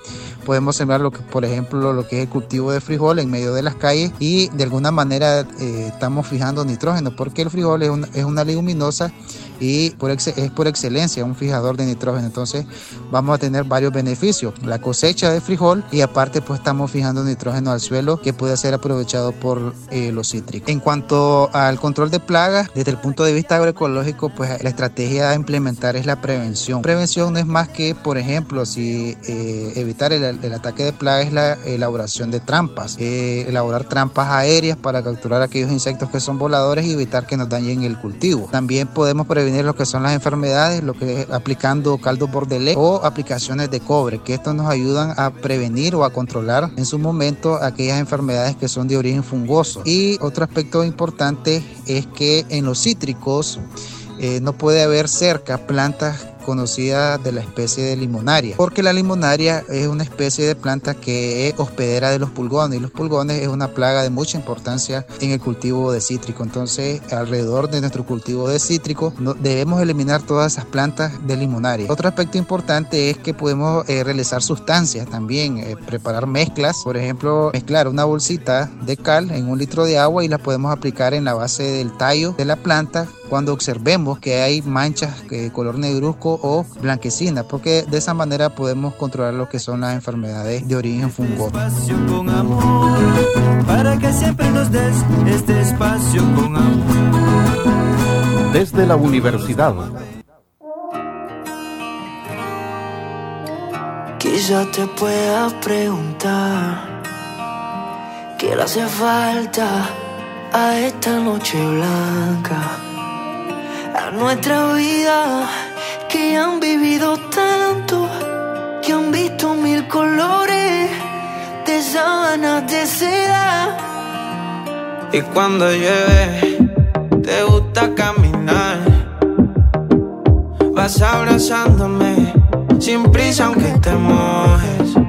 Podemos 0.45 0.75
sembrar 0.75 1.01
lo 1.01 1.11
que, 1.11 1.19
por 1.19 1.45
ejemplo, 1.45 1.93
lo 1.93 2.07
que 2.07 2.17
es 2.17 2.23
el 2.23 2.29
cultivo 2.29 2.71
de 2.71 2.81
frijol 2.81 3.19
en 3.19 3.29
medio 3.29 3.53
de 3.53 3.61
las 3.61 3.75
calles 3.75 4.11
y 4.19 4.49
de 4.49 4.63
alguna 4.63 4.89
manera 4.91 5.41
eh, 5.41 5.89
estamos 5.93 6.25
fijando 6.25 6.65
nitrógeno 6.65 7.15
porque 7.15 7.43
el 7.43 7.49
frijol 7.51 7.83
es 7.83 7.89
una, 7.89 8.07
es 8.13 8.23
una 8.23 8.43
leguminosa 8.43 9.11
y 9.59 9.91
por 9.91 10.11
es 10.11 10.51
por 10.55 10.67
excelencia 10.67 11.23
un 11.23 11.35
fijador 11.35 11.77
de 11.77 11.85
nitrógeno. 11.85 12.25
Entonces 12.25 12.65
vamos 13.11 13.35
a 13.35 13.37
tener 13.37 13.63
varios 13.63 13.93
beneficios. 13.93 14.53
La 14.63 14.79
cosecha 14.79 15.31
de 15.31 15.41
frijol 15.41 15.83
y 15.91 16.01
aparte 16.01 16.41
pues 16.41 16.59
estamos 16.59 16.91
fijando 16.91 17.23
nitrógeno 17.23 17.71
al 17.71 17.79
suelo 17.79 18.21
que 18.21 18.33
puede 18.33 18.57
ser 18.57 18.73
aprovechado 18.73 19.31
por 19.31 19.73
eh, 19.91 20.11
los 20.11 20.29
cítricos. 20.29 20.69
En 20.69 20.79
cuanto 20.79 21.49
al 21.53 21.79
control 21.79 22.09
de 22.09 22.19
plagas, 22.19 22.69
desde 22.73 22.91
el 22.91 22.97
punto 22.97 23.23
de 23.23 23.33
vista 23.33 23.55
agroecológico, 23.55 24.29
pues 24.29 24.63
la 24.63 24.69
estrategia 24.69 25.29
a 25.29 25.35
implementar 25.35 25.95
es 25.95 26.05
la 26.05 26.21
prevención. 26.21 26.81
Prevención 26.81 27.33
no 27.33 27.39
es 27.39 27.45
más 27.45 27.69
que, 27.69 27.95
por 27.95 28.17
ejemplo, 28.17 28.65
si 28.65 29.17
eh, 29.27 29.73
evitar 29.75 30.13
el, 30.13 30.53
ataque 30.53 30.83
de 30.83 30.93
plagas 30.93 31.27
es 31.27 31.33
la 31.33 31.53
elaboración 31.65 32.31
de 32.31 32.39
trampas, 32.39 32.97
eh, 32.99 33.45
elaborar 33.47 33.85
trampas 33.85 34.29
aéreas 34.29 34.77
para 34.77 35.03
capturar 35.03 35.41
aquellos 35.41 35.71
insectos 35.71 36.09
que 36.09 36.19
son 36.19 36.37
voladores 36.37 36.85
y 36.85 36.93
evitar 36.93 37.25
que 37.25 37.37
nos 37.37 37.49
dañen 37.49 37.83
el 37.83 37.97
cultivo. 37.97 38.47
También 38.51 38.87
podemos 38.87 39.27
prevenir 39.27 39.48
lo 39.63 39.75
que 39.75 39.85
son 39.85 40.03
las 40.03 40.13
enfermedades, 40.13 40.83
lo 40.83 40.93
que 40.93 41.27
aplicando 41.31 41.97
caldo 41.97 42.27
bordelé 42.27 42.73
o 42.77 43.01
aplicaciones 43.03 43.69
de 43.69 43.79
cobre, 43.79 44.19
que 44.19 44.33
estos 44.33 44.55
nos 44.55 44.67
ayudan 44.67 45.13
a 45.17 45.31
prevenir 45.31 45.95
o 45.95 46.03
a 46.03 46.11
controlar 46.11 46.71
en 46.77 46.85
su 46.85 46.99
momento 46.99 47.61
aquellas 47.61 47.99
enfermedades 47.99 48.55
que 48.55 48.67
son 48.67 48.87
de 48.87 48.97
origen 48.97 49.23
fungoso. 49.23 49.81
Y 49.85 50.17
otro 50.21 50.43
aspecto 50.43 50.83
importante 50.83 51.63
es 51.85 52.07
que 52.07 52.45
en 52.49 52.65
los 52.65 52.81
cítricos 52.81 53.59
eh, 54.19 54.39
no 54.41 54.53
puede 54.53 54.83
haber 54.83 55.07
cerca 55.07 55.65
plantas 55.65 56.27
conocida 56.49 57.19
de 57.19 57.31
la 57.31 57.41
especie 57.41 57.83
de 57.83 57.95
limonaria, 57.95 58.55
porque 58.57 58.81
la 58.81 58.91
limonaria 58.91 59.63
es 59.69 59.85
una 59.85 60.01
especie 60.01 60.47
de 60.47 60.55
planta 60.55 60.95
que 60.95 61.47
es 61.47 61.53
hospedera 61.59 62.09
de 62.09 62.17
los 62.17 62.31
pulgones 62.31 62.79
y 62.79 62.81
los 62.81 62.89
pulgones 62.89 63.43
es 63.43 63.49
una 63.49 63.67
plaga 63.67 64.01
de 64.01 64.09
mucha 64.09 64.35
importancia 64.35 65.05
en 65.21 65.29
el 65.29 65.39
cultivo 65.39 65.91
de 65.91 66.01
cítrico. 66.01 66.41
Entonces, 66.41 67.03
alrededor 67.13 67.69
de 67.69 67.81
nuestro 67.81 68.03
cultivo 68.03 68.49
de 68.49 68.57
cítrico 68.57 69.13
debemos 69.39 69.79
eliminar 69.79 70.23
todas 70.23 70.53
esas 70.53 70.65
plantas 70.65 71.11
de 71.27 71.37
limonaria. 71.37 71.85
Otro 71.87 72.07
aspecto 72.07 72.39
importante 72.39 73.11
es 73.11 73.19
que 73.19 73.35
podemos 73.35 73.87
eh, 73.87 74.03
realizar 74.03 74.41
sustancias 74.41 75.07
también, 75.07 75.59
eh, 75.59 75.75
preparar 75.85 76.25
mezclas, 76.25 76.81
por 76.83 76.97
ejemplo, 76.97 77.51
mezclar 77.53 77.87
una 77.87 78.05
bolsita 78.05 78.71
de 78.87 78.97
cal 78.97 79.29
en 79.29 79.47
un 79.47 79.59
litro 79.59 79.85
de 79.85 79.99
agua 79.99 80.25
y 80.25 80.27
la 80.27 80.39
podemos 80.39 80.71
aplicar 80.71 81.13
en 81.13 81.25
la 81.25 81.35
base 81.35 81.61
del 81.61 81.95
tallo 81.95 82.33
de 82.35 82.45
la 82.45 82.55
planta 82.55 83.07
cuando 83.29 83.53
observemos 83.53 84.19
que 84.19 84.41
hay 84.41 84.61
manchas 84.63 85.27
de 85.29 85.51
color 85.51 85.77
negruzco 85.77 86.38
o 86.41 86.65
blanquecina, 86.81 87.43
porque 87.43 87.83
de 87.83 87.97
esa 87.97 88.13
manera 88.13 88.49
podemos 88.55 88.93
controlar 88.95 89.33
lo 89.33 89.49
que 89.49 89.59
son 89.59 89.81
las 89.81 89.93
enfermedades 89.93 90.67
de 90.67 90.75
origen 90.75 91.11
fungoso. 91.11 91.51
Para 93.67 93.97
que 93.97 94.13
siempre 94.13 94.49
nos 94.51 94.71
des 94.71 94.95
este 95.27 95.61
espacio 95.61 96.21
con 96.35 96.55
amor. 96.55 98.53
Desde 98.53 98.85
la 98.85 98.95
universidad. 98.95 99.73
Quizá 104.17 104.65
te 104.71 104.85
pueda 104.87 105.49
preguntar 105.61 107.01
qué 108.37 108.55
le 108.55 108.63
hace 108.63 108.85
falta 108.85 109.89
a 110.51 110.79
esta 110.79 111.19
noche 111.19 111.57
blanca, 111.57 112.61
a 113.95 114.11
nuestra 114.11 114.73
vida 114.73 115.68
que 116.09 116.35
han 116.35 116.59
vivido 116.59 117.17
tanto, 117.29 118.09
que 118.81 118.91
han 118.91 119.11
visto 119.11 119.53
mil 119.53 119.87
colores 119.87 120.89
de 121.65 121.81
sábanas 121.81 122.69
de 122.71 122.85
seda. 122.87 123.77
Y 125.13 125.21
cuando 125.21 125.71
llueve, 125.71 126.57
te 127.23 127.43
gusta 127.43 127.93
caminar, 127.93 128.79
vas 130.73 131.01
abrazándome 131.01 132.33
sin 132.79 133.03
prisa 133.11 133.45
aunque 133.45 133.71
te 133.79 133.91
mojes. 133.91 135.08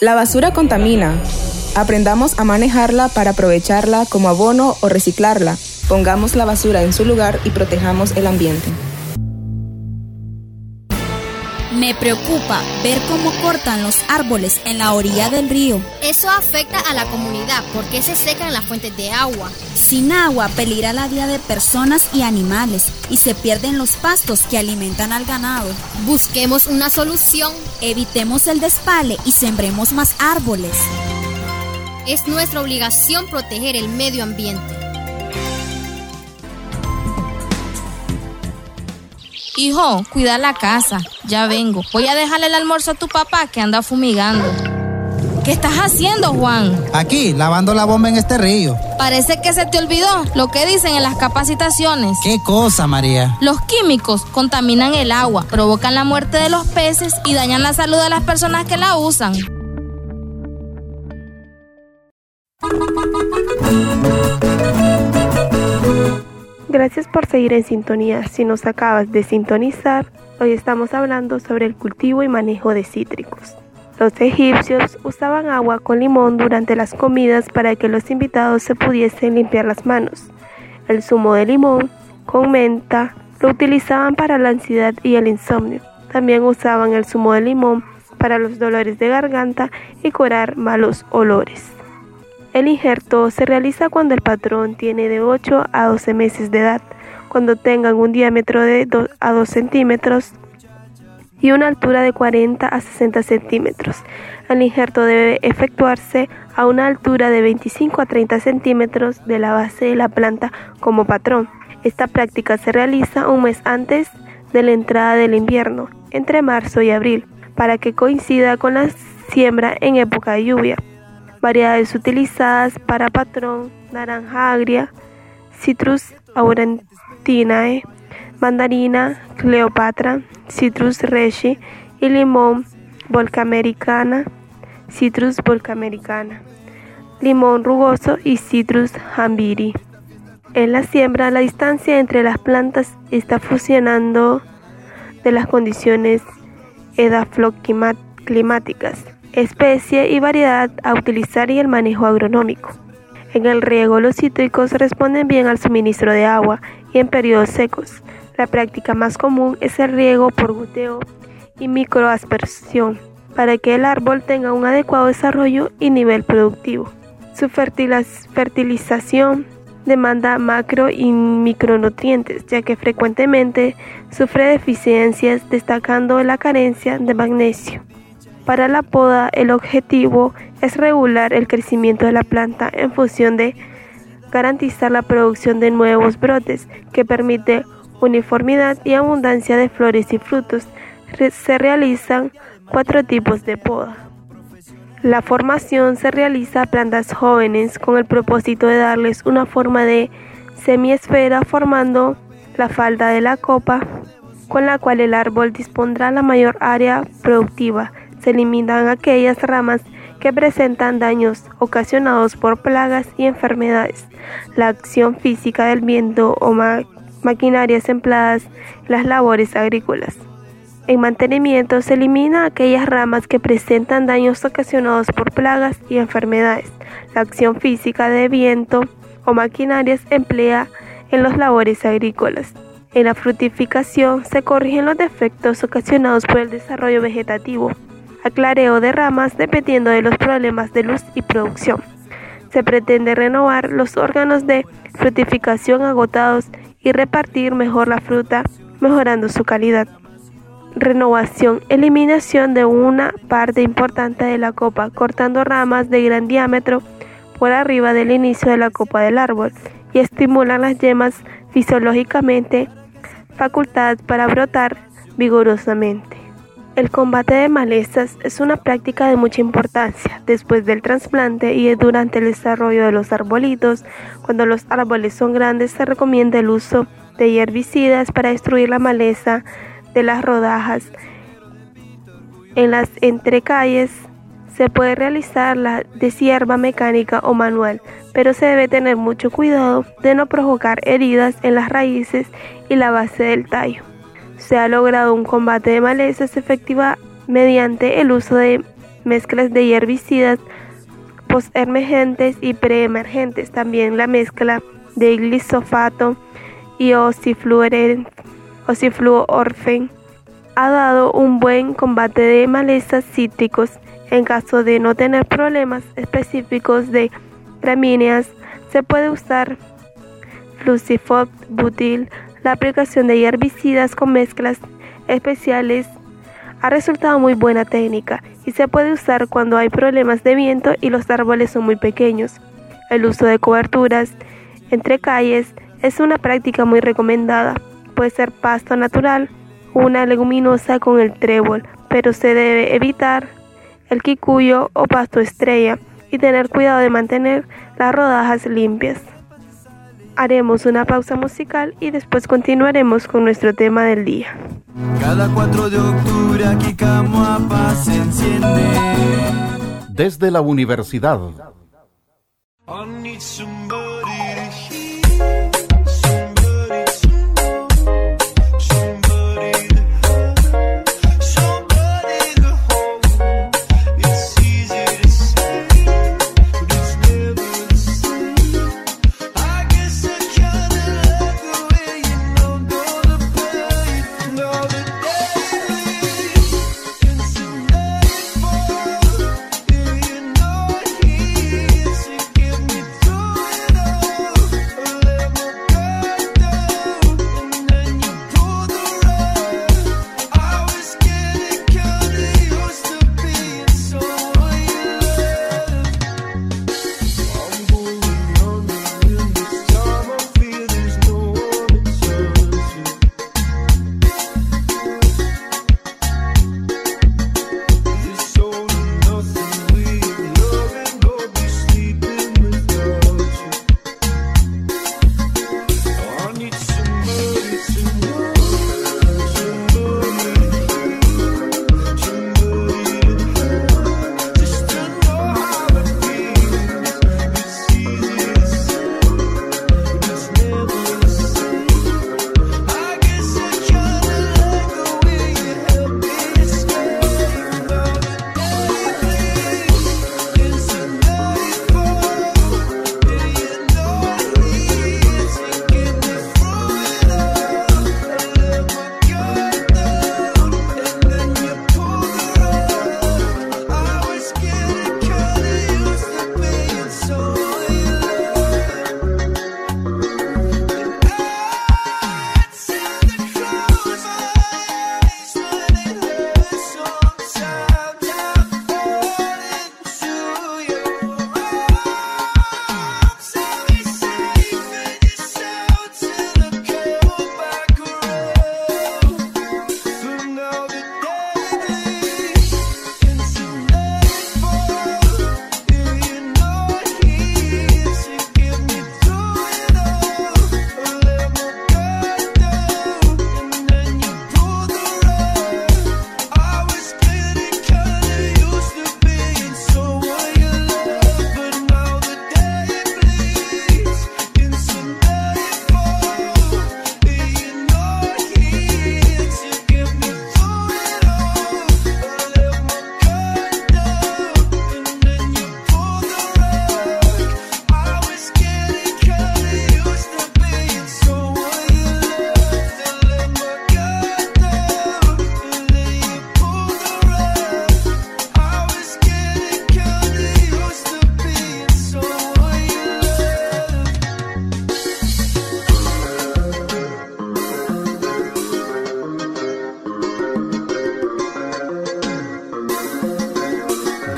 La 0.00 0.14
basura 0.14 0.54
contamina. 0.54 1.20
Aprendamos 1.74 2.38
a 2.38 2.44
manejarla 2.44 3.08
para 3.08 3.32
aprovecharla 3.32 4.06
como 4.06 4.30
abono 4.30 4.78
o 4.80 4.88
reciclarla. 4.88 5.58
Pongamos 5.88 6.36
la 6.36 6.46
basura 6.46 6.82
en 6.82 6.94
su 6.94 7.04
lugar 7.04 7.38
y 7.44 7.50
protejamos 7.50 8.12
el 8.16 8.26
ambiente. 8.26 8.66
Me 11.74 11.94
preocupa 11.94 12.62
ver 12.82 12.98
cómo 13.10 13.30
cortan 13.42 13.82
los 13.82 14.02
árboles 14.08 14.62
en 14.64 14.78
la 14.78 14.94
orilla 14.94 15.28
del 15.28 15.50
río. 15.50 15.82
Eso 16.02 16.30
afecta 16.30 16.80
a 16.80 16.94
la 16.94 17.04
comunidad 17.04 17.62
porque 17.74 18.00
se 18.00 18.16
secan 18.16 18.54
las 18.54 18.64
fuentes 18.64 18.96
de 18.96 19.10
agua. 19.10 19.50
Sin 19.80 20.12
agua 20.12 20.48
peligra 20.48 20.92
la 20.92 21.08
vida 21.08 21.26
de 21.26 21.38
personas 21.38 22.10
y 22.12 22.20
animales 22.22 22.88
y 23.08 23.16
se 23.16 23.34
pierden 23.34 23.78
los 23.78 23.96
pastos 23.96 24.42
que 24.42 24.58
alimentan 24.58 25.10
al 25.10 25.24
ganado. 25.24 25.68
Busquemos 26.04 26.66
una 26.66 26.90
solución. 26.90 27.52
Evitemos 27.80 28.46
el 28.46 28.60
despale 28.60 29.16
y 29.24 29.32
sembremos 29.32 29.92
más 29.92 30.14
árboles. 30.18 30.76
Es 32.06 32.28
nuestra 32.28 32.60
obligación 32.60 33.26
proteger 33.28 33.74
el 33.74 33.88
medio 33.88 34.22
ambiente. 34.22 34.76
Hijo, 39.56 40.04
cuida 40.12 40.38
la 40.38 40.54
casa. 40.54 40.98
Ya 41.24 41.46
vengo. 41.46 41.82
Voy 41.92 42.06
a 42.06 42.14
dejarle 42.14 42.46
el 42.46 42.54
almuerzo 42.54 42.92
a 42.92 42.94
tu 42.94 43.08
papá 43.08 43.46
que 43.46 43.60
anda 43.60 43.82
fumigando. 43.82 44.69
¿Qué 45.50 45.54
estás 45.54 45.78
haciendo, 45.78 46.28
Juan? 46.28 46.80
Aquí, 46.94 47.32
lavando 47.32 47.74
la 47.74 47.84
bomba 47.84 48.08
en 48.08 48.16
este 48.16 48.38
río. 48.38 48.76
Parece 48.98 49.40
que 49.42 49.52
se 49.52 49.66
te 49.66 49.78
olvidó 49.78 50.06
lo 50.36 50.46
que 50.46 50.64
dicen 50.64 50.94
en 50.94 51.02
las 51.02 51.16
capacitaciones. 51.16 52.16
¿Qué 52.22 52.38
cosa, 52.46 52.86
María? 52.86 53.36
Los 53.40 53.60
químicos 53.62 54.24
contaminan 54.26 54.94
el 54.94 55.10
agua, 55.10 55.44
provocan 55.50 55.96
la 55.96 56.04
muerte 56.04 56.36
de 56.36 56.50
los 56.50 56.68
peces 56.68 57.16
y 57.24 57.34
dañan 57.34 57.64
la 57.64 57.72
salud 57.72 58.00
de 58.00 58.10
las 58.10 58.22
personas 58.22 58.64
que 58.66 58.76
la 58.76 58.96
usan. 58.96 59.32
Gracias 66.68 67.08
por 67.08 67.26
seguir 67.26 67.54
en 67.54 67.64
sintonía. 67.64 68.28
Si 68.28 68.44
nos 68.44 68.66
acabas 68.66 69.10
de 69.10 69.24
sintonizar, 69.24 70.06
hoy 70.38 70.52
estamos 70.52 70.94
hablando 70.94 71.40
sobre 71.40 71.66
el 71.66 71.74
cultivo 71.74 72.22
y 72.22 72.28
manejo 72.28 72.72
de 72.72 72.84
cítricos. 72.84 73.56
Los 74.00 74.18
egipcios 74.18 74.96
usaban 75.04 75.50
agua 75.50 75.78
con 75.78 76.00
limón 76.00 76.38
durante 76.38 76.74
las 76.74 76.94
comidas 76.94 77.50
para 77.52 77.76
que 77.76 77.86
los 77.86 78.10
invitados 78.10 78.62
se 78.62 78.74
pudiesen 78.74 79.34
limpiar 79.34 79.66
las 79.66 79.84
manos. 79.84 80.30
El 80.88 81.02
zumo 81.02 81.34
de 81.34 81.44
limón 81.44 81.90
con 82.24 82.50
menta 82.50 83.14
lo 83.40 83.50
utilizaban 83.50 84.14
para 84.14 84.38
la 84.38 84.48
ansiedad 84.48 84.94
y 85.02 85.16
el 85.16 85.28
insomnio. 85.28 85.82
También 86.10 86.42
usaban 86.44 86.94
el 86.94 87.04
zumo 87.04 87.34
de 87.34 87.42
limón 87.42 87.84
para 88.16 88.38
los 88.38 88.58
dolores 88.58 88.98
de 88.98 89.08
garganta 89.08 89.70
y 90.02 90.10
curar 90.12 90.56
malos 90.56 91.04
olores. 91.10 91.70
El 92.54 92.68
injerto 92.68 93.30
se 93.30 93.44
realiza 93.44 93.90
cuando 93.90 94.14
el 94.14 94.22
patrón 94.22 94.76
tiene 94.76 95.10
de 95.10 95.20
8 95.20 95.66
a 95.72 95.88
12 95.88 96.14
meses 96.14 96.50
de 96.50 96.60
edad, 96.60 96.80
cuando 97.28 97.56
tengan 97.56 97.96
un 97.96 98.12
diámetro 98.12 98.62
de 98.62 98.86
2 98.86 99.10
a 99.20 99.32
2 99.32 99.46
centímetros 99.46 100.32
y 101.40 101.52
una 101.52 101.68
altura 101.68 102.02
de 102.02 102.12
40 102.12 102.66
a 102.66 102.80
60 102.80 103.22
centímetros. 103.22 103.96
El 104.48 104.62
injerto 104.62 105.04
debe 105.04 105.38
efectuarse 105.42 106.28
a 106.54 106.66
una 106.66 106.86
altura 106.86 107.30
de 107.30 107.40
25 107.40 108.02
a 108.02 108.06
30 108.06 108.40
centímetros 108.40 109.24
de 109.26 109.38
la 109.38 109.52
base 109.52 109.86
de 109.86 109.94
la 109.94 110.08
planta 110.08 110.52
como 110.80 111.04
patrón. 111.04 111.48
Esta 111.82 112.06
práctica 112.06 112.58
se 112.58 112.72
realiza 112.72 113.28
un 113.28 113.44
mes 113.44 113.60
antes 113.64 114.10
de 114.52 114.62
la 114.62 114.72
entrada 114.72 115.14
del 115.14 115.34
invierno, 115.34 115.88
entre 116.10 116.42
marzo 116.42 116.82
y 116.82 116.90
abril, 116.90 117.26
para 117.54 117.78
que 117.78 117.94
coincida 117.94 118.56
con 118.56 118.74
la 118.74 118.88
siembra 119.30 119.76
en 119.80 119.96
época 119.96 120.32
de 120.32 120.44
lluvia. 120.44 120.76
Variedades 121.40 121.94
utilizadas 121.94 122.78
para 122.80 123.08
patrón, 123.08 123.70
naranja 123.92 124.52
agria, 124.52 124.92
Citrus 125.60 126.14
aurantinae, 126.34 127.82
mandarina 128.40 129.20
Cleopatra, 129.36 130.22
Citrus 130.48 131.02
reshi 131.02 131.58
y 132.00 132.08
limón 132.08 132.64
volcamericana, 133.08 134.24
Citrus 134.90 135.36
volcamericana, 135.44 136.40
limón 137.20 137.64
rugoso 137.64 138.16
y 138.24 138.38
Citrus 138.38 138.92
jambiri. 138.92 139.74
En 140.54 140.72
la 140.72 140.82
siembra, 140.82 141.30
la 141.30 141.40
distancia 141.40 142.00
entre 142.00 142.22
las 142.22 142.38
plantas 142.38 142.96
está 143.10 143.38
fusionando 143.38 144.40
de 145.22 145.32
las 145.32 145.46
condiciones 145.46 146.22
edafloclimáticas, 146.96 149.04
especie 149.32 150.10
y 150.10 150.18
variedad 150.18 150.70
a 150.82 150.94
utilizar 150.94 151.50
y 151.50 151.58
el 151.58 151.68
manejo 151.68 152.06
agronómico. 152.06 152.70
En 153.32 153.46
el 153.46 153.62
riego, 153.62 154.00
los 154.00 154.16
cítricos 154.16 154.72
responden 154.72 155.28
bien 155.28 155.46
al 155.46 155.58
suministro 155.58 156.12
de 156.12 156.24
agua 156.24 156.60
y 156.92 156.98
en 156.98 157.06
periodos 157.06 157.50
secos. 157.50 158.02
La 158.36 158.46
práctica 158.46 158.94
más 158.94 159.18
común 159.18 159.58
es 159.60 159.78
el 159.78 159.92
riego 159.92 160.30
por 160.30 160.52
goteo 160.52 161.00
y 161.58 161.68
microaspersión 161.68 162.98
para 163.34 163.58
que 163.58 163.74
el 163.74 163.84
árbol 163.84 164.22
tenga 164.22 164.52
un 164.52 164.66
adecuado 164.66 165.06
desarrollo 165.06 165.70
y 165.78 165.90
nivel 165.90 166.24
productivo. 166.24 166.90
Su 167.34 167.48
fertilización 167.48 169.46
demanda 169.86 170.38
macro 170.38 170.90
y 170.90 171.10
micronutrientes, 171.12 172.46
ya 172.46 172.62
que 172.62 172.76
frecuentemente 172.76 173.76
sufre 174.10 174.44
deficiencias, 174.44 175.48
destacando 175.48 176.22
la 176.22 176.38
carencia 176.38 176.98
de 176.98 177.14
magnesio. 177.14 177.82
Para 178.44 178.68
la 178.68 178.82
poda, 178.82 179.30
el 179.32 179.50
objetivo 179.50 180.34
es 180.60 180.76
regular 180.76 181.32
el 181.32 181.46
crecimiento 181.46 182.06
de 182.06 182.12
la 182.12 182.24
planta 182.24 182.68
en 182.72 182.92
función 182.92 183.36
de 183.36 183.54
garantizar 184.30 184.90
la 184.90 185.02
producción 185.02 185.60
de 185.60 185.70
nuevos 185.70 186.18
brotes, 186.18 186.68
que 186.92 187.04
permite 187.04 187.64
uniformidad 188.00 188.78
y 188.84 188.94
abundancia 188.94 189.56
de 189.56 189.68
flores 189.68 190.12
y 190.12 190.18
frutos. 190.18 190.66
Se 191.32 191.58
realizan 191.58 192.32
cuatro 192.70 193.04
tipos 193.04 193.44
de 193.44 193.56
poda. 193.56 193.96
La 195.02 195.22
formación 195.22 195.96
se 195.96 196.10
realiza 196.10 196.62
a 196.62 196.66
plantas 196.66 197.12
jóvenes 197.12 197.78
con 197.78 197.96
el 197.96 198.04
propósito 198.04 198.66
de 198.66 198.76
darles 198.76 199.24
una 199.24 199.46
forma 199.46 199.84
de 199.84 200.10
semiesfera 200.56 201.42
formando 201.42 202.16
la 202.56 202.68
falda 202.68 203.08
de 203.08 203.22
la 203.22 203.38
copa 203.38 203.80
con 204.50 204.66
la 204.66 204.78
cual 204.78 205.00
el 205.00 205.14
árbol 205.14 205.52
dispondrá 205.52 206.10
la 206.10 206.22
mayor 206.22 206.58
área 206.60 207.04
productiva. 207.22 207.92
Se 208.20 208.30
eliminan 208.30 208.88
aquellas 208.88 209.40
ramas 209.42 209.80
que 210.18 210.32
presentan 210.32 210.98
daños 210.98 211.44
ocasionados 211.58 212.36
por 212.36 212.60
plagas 212.60 213.06
y 213.16 213.24
enfermedades. 213.24 214.06
La 214.56 214.68
acción 214.68 215.16
física 215.16 215.66
del 215.66 215.80
viento 215.80 216.34
o 216.40 216.52
maquinarias 217.22 217.88
empleadas 217.88 218.44
las 218.88 219.04
labores 219.04 219.56
agrícolas. 219.56 220.16
En 220.86 221.00
mantenimiento 221.00 221.82
se 221.82 221.94
elimina 221.94 222.44
aquellas 222.44 222.86
ramas 222.86 223.28
que 223.28 223.38
presentan 223.38 224.06
daños 224.06 224.44
ocasionados 224.44 225.06
por 225.08 225.30
plagas 225.30 225.78
y 225.88 225.98
enfermedades. 225.98 226.70
La 227.14 227.20
acción 227.20 227.60
física 227.60 228.08
de 228.08 228.28
viento 228.28 228.82
o 229.24 229.34
maquinarias 229.34 230.00
emplea 230.10 230.68
en 231.10 231.22
las 231.22 231.36
labores 231.36 231.84
agrícolas. 231.84 232.54
En 232.92 233.04
la 233.04 233.14
frutificación 233.14 234.24
se 234.24 234.42
corrigen 234.42 234.84
los 234.84 234.96
defectos 234.96 235.62
ocasionados 235.62 236.26
por 236.26 236.38
el 236.38 236.50
desarrollo 236.50 237.00
vegetativo, 237.00 237.70
aclareo 238.24 238.80
de 238.80 238.90
ramas 238.90 239.36
dependiendo 239.36 239.90
de 239.90 240.02
los 240.02 240.16
problemas 240.18 240.72
de 240.72 240.82
luz 240.82 241.04
y 241.14 241.22
producción. 241.22 241.82
Se 242.52 242.64
pretende 242.64 243.14
renovar 243.14 243.70
los 243.70 243.96
órganos 243.96 244.44
de 244.46 244.66
frutificación 244.94 245.82
agotados 245.82 246.46
y 246.82 246.92
repartir 246.92 247.54
mejor 247.54 247.88
la 247.88 248.00
fruta, 248.00 248.42
mejorando 248.80 249.28
su 249.28 249.44
calidad. 249.44 249.88
Renovación, 250.74 251.60
eliminación 251.68 252.54
de 252.54 252.64
una 252.64 253.12
parte 253.28 253.62
importante 253.62 254.24
de 254.24 254.38
la 254.38 254.52
copa, 254.52 254.90
cortando 254.90 255.44
ramas 255.44 255.90
de 255.90 256.02
gran 256.02 256.28
diámetro 256.28 256.82
por 257.38 257.52
arriba 257.52 257.92
del 257.92 258.10
inicio 258.10 258.50
de 258.50 258.58
la 258.58 258.70
copa 258.70 259.00
del 259.00 259.18
árbol 259.18 259.52
y 259.92 259.98
estimulan 259.98 260.60
las 260.60 260.78
yemas 260.78 261.14
fisiológicamente 261.50 262.68
facultad 263.34 263.98
para 264.06 264.26
brotar 264.26 264.76
vigorosamente. 265.16 266.29
El 266.80 266.88
combate 266.88 267.34
de 267.34 267.50
malezas 267.50 268.16
es 268.24 268.40
una 268.40 268.56
práctica 268.56 269.06
de 269.10 269.16
mucha 269.16 269.42
importancia 269.42 270.22
después 270.24 270.64
del 270.64 270.80
trasplante 270.80 271.52
y 271.52 271.74
durante 271.74 272.20
el 272.20 272.24
desarrollo 272.24 272.86
de 272.86 272.90
los 272.90 273.12
arbolitos. 273.12 273.84
Cuando 274.22 274.46
los 274.46 274.64
árboles 274.70 275.12
son 275.12 275.34
grandes 275.34 275.72
se 275.72 275.84
recomienda 275.84 276.38
el 276.38 276.48
uso 276.48 276.86
de 277.18 277.36
herbicidas 277.36 278.10
para 278.12 278.30
destruir 278.30 278.70
la 278.70 278.78
maleza 278.78 279.44
de 279.92 280.02
las 280.02 280.24
rodajas. 280.24 280.90
En 282.54 282.70
las 282.70 282.88
entrecalles 283.02 283.90
se 284.56 284.70
puede 284.70 284.94
realizar 284.94 285.58
la 285.58 285.84
deshierva 285.96 286.56
mecánica 286.56 287.18
o 287.18 287.34
manual, 287.34 287.82
pero 288.14 288.32
se 288.32 288.46
debe 288.46 288.68
tener 288.68 288.96
mucho 288.96 289.30
cuidado 289.30 289.84
de 290.02 290.14
no 290.14 290.24
provocar 290.24 290.78
heridas 290.84 291.36
en 291.42 291.56
las 291.56 291.68
raíces 291.68 292.26
y 292.70 292.76
la 292.76 292.90
base 292.90 293.24
del 293.24 293.50
tallo 293.50 293.89
se 294.40 294.58
ha 294.58 294.66
logrado 294.68 295.14
un 295.14 295.24
combate 295.24 295.70
de 295.70 295.80
malezas 295.80 296.36
efectiva 296.36 296.98
mediante 297.28 298.00
el 298.00 298.10
uso 298.10 298.34
de 298.34 298.64
mezclas 299.04 299.52
de 299.52 299.72
herbicidas 299.74 300.38
postemergentes 301.28 302.36
y 302.40 302.54
preemergentes. 302.54 303.50
También 303.50 303.96
la 303.96 304.06
mezcla 304.06 304.62
de 304.96 305.16
glisofato 305.16 306.16
y 306.78 306.94
oxifluorfen 306.94 308.06
ha 310.56 310.70
dado 310.70 311.12
un 311.12 311.38
buen 311.38 311.74
combate 311.74 312.22
de 312.22 312.48
malezas 312.48 313.04
cítricos. 313.04 313.70
En 314.10 314.24
caso 314.24 314.64
de 314.64 314.80
no 314.80 314.96
tener 314.96 315.24
problemas 315.26 315.84
específicos 315.94 316.90
de 316.90 317.12
gramíneas, 317.62 318.28
se 318.72 318.82
puede 318.82 319.08
usar 319.10 319.56
flucifot 320.58 321.28
butil 321.48 322.08
la 322.42 322.52
aplicación 322.52 323.06
de 323.06 323.22
herbicidas 323.24 323.94
con 323.94 324.12
mezclas 324.12 324.58
especiales 325.08 325.86
ha 326.62 326.70
resultado 326.70 327.18
muy 327.18 327.34
buena 327.34 327.64
técnica 327.64 328.22
y 328.44 328.52
se 328.52 328.68
puede 328.68 328.92
usar 328.92 329.28
cuando 329.28 329.56
hay 329.56 329.68
problemas 329.68 330.22
de 330.22 330.34
viento 330.34 330.72
y 330.80 330.90
los 330.90 331.10
árboles 331.10 331.50
son 331.50 331.64
muy 331.64 331.76
pequeños. 331.76 332.40
El 332.90 333.06
uso 333.06 333.26
de 333.26 333.38
coberturas 333.38 334.12
entre 334.70 334.98
calles 334.98 335.54
es 335.82 336.00
una 336.00 336.18
práctica 336.18 336.64
muy 336.64 336.80
recomendada. 336.80 337.54
Puede 337.94 338.10
ser 338.10 338.30
pasto 338.30 338.76
natural 338.76 339.30
una 339.72 340.04
leguminosa 340.06 340.78
con 340.78 341.00
el 341.00 341.12
trébol, 341.12 341.62
pero 341.88 342.12
se 342.12 342.34
debe 342.34 342.74
evitar 342.74 343.28
el 343.88 344.02
quicuyo 344.02 344.70
o 344.72 344.84
pasto 344.84 345.20
estrella 345.20 345.78
y 346.10 346.18
tener 346.18 346.48
cuidado 346.48 346.80
de 346.80 346.90
mantener 346.90 347.44
las 347.78 347.94
rodajas 347.94 348.46
limpias. 348.46 349.00
Haremos 350.20 350.66
una 350.66 350.84
pausa 350.84 351.16
musical 351.16 351.74
y 351.80 351.92
después 351.92 352.28
continuaremos 352.28 353.08
con 353.08 353.24
nuestro 353.24 353.54
tema 353.54 353.86
del 353.86 354.04
día. 354.04 354.36
Cada 355.00 355.32
4 355.32 355.70
de 355.70 355.78
octubre 355.78 356.46
aquí 356.46 356.74
Camuapa 356.74 357.74
se 357.74 357.96
enciende. 357.96 358.68
Desde 359.88 360.30
la 360.30 360.42
universidad. 360.42 361.20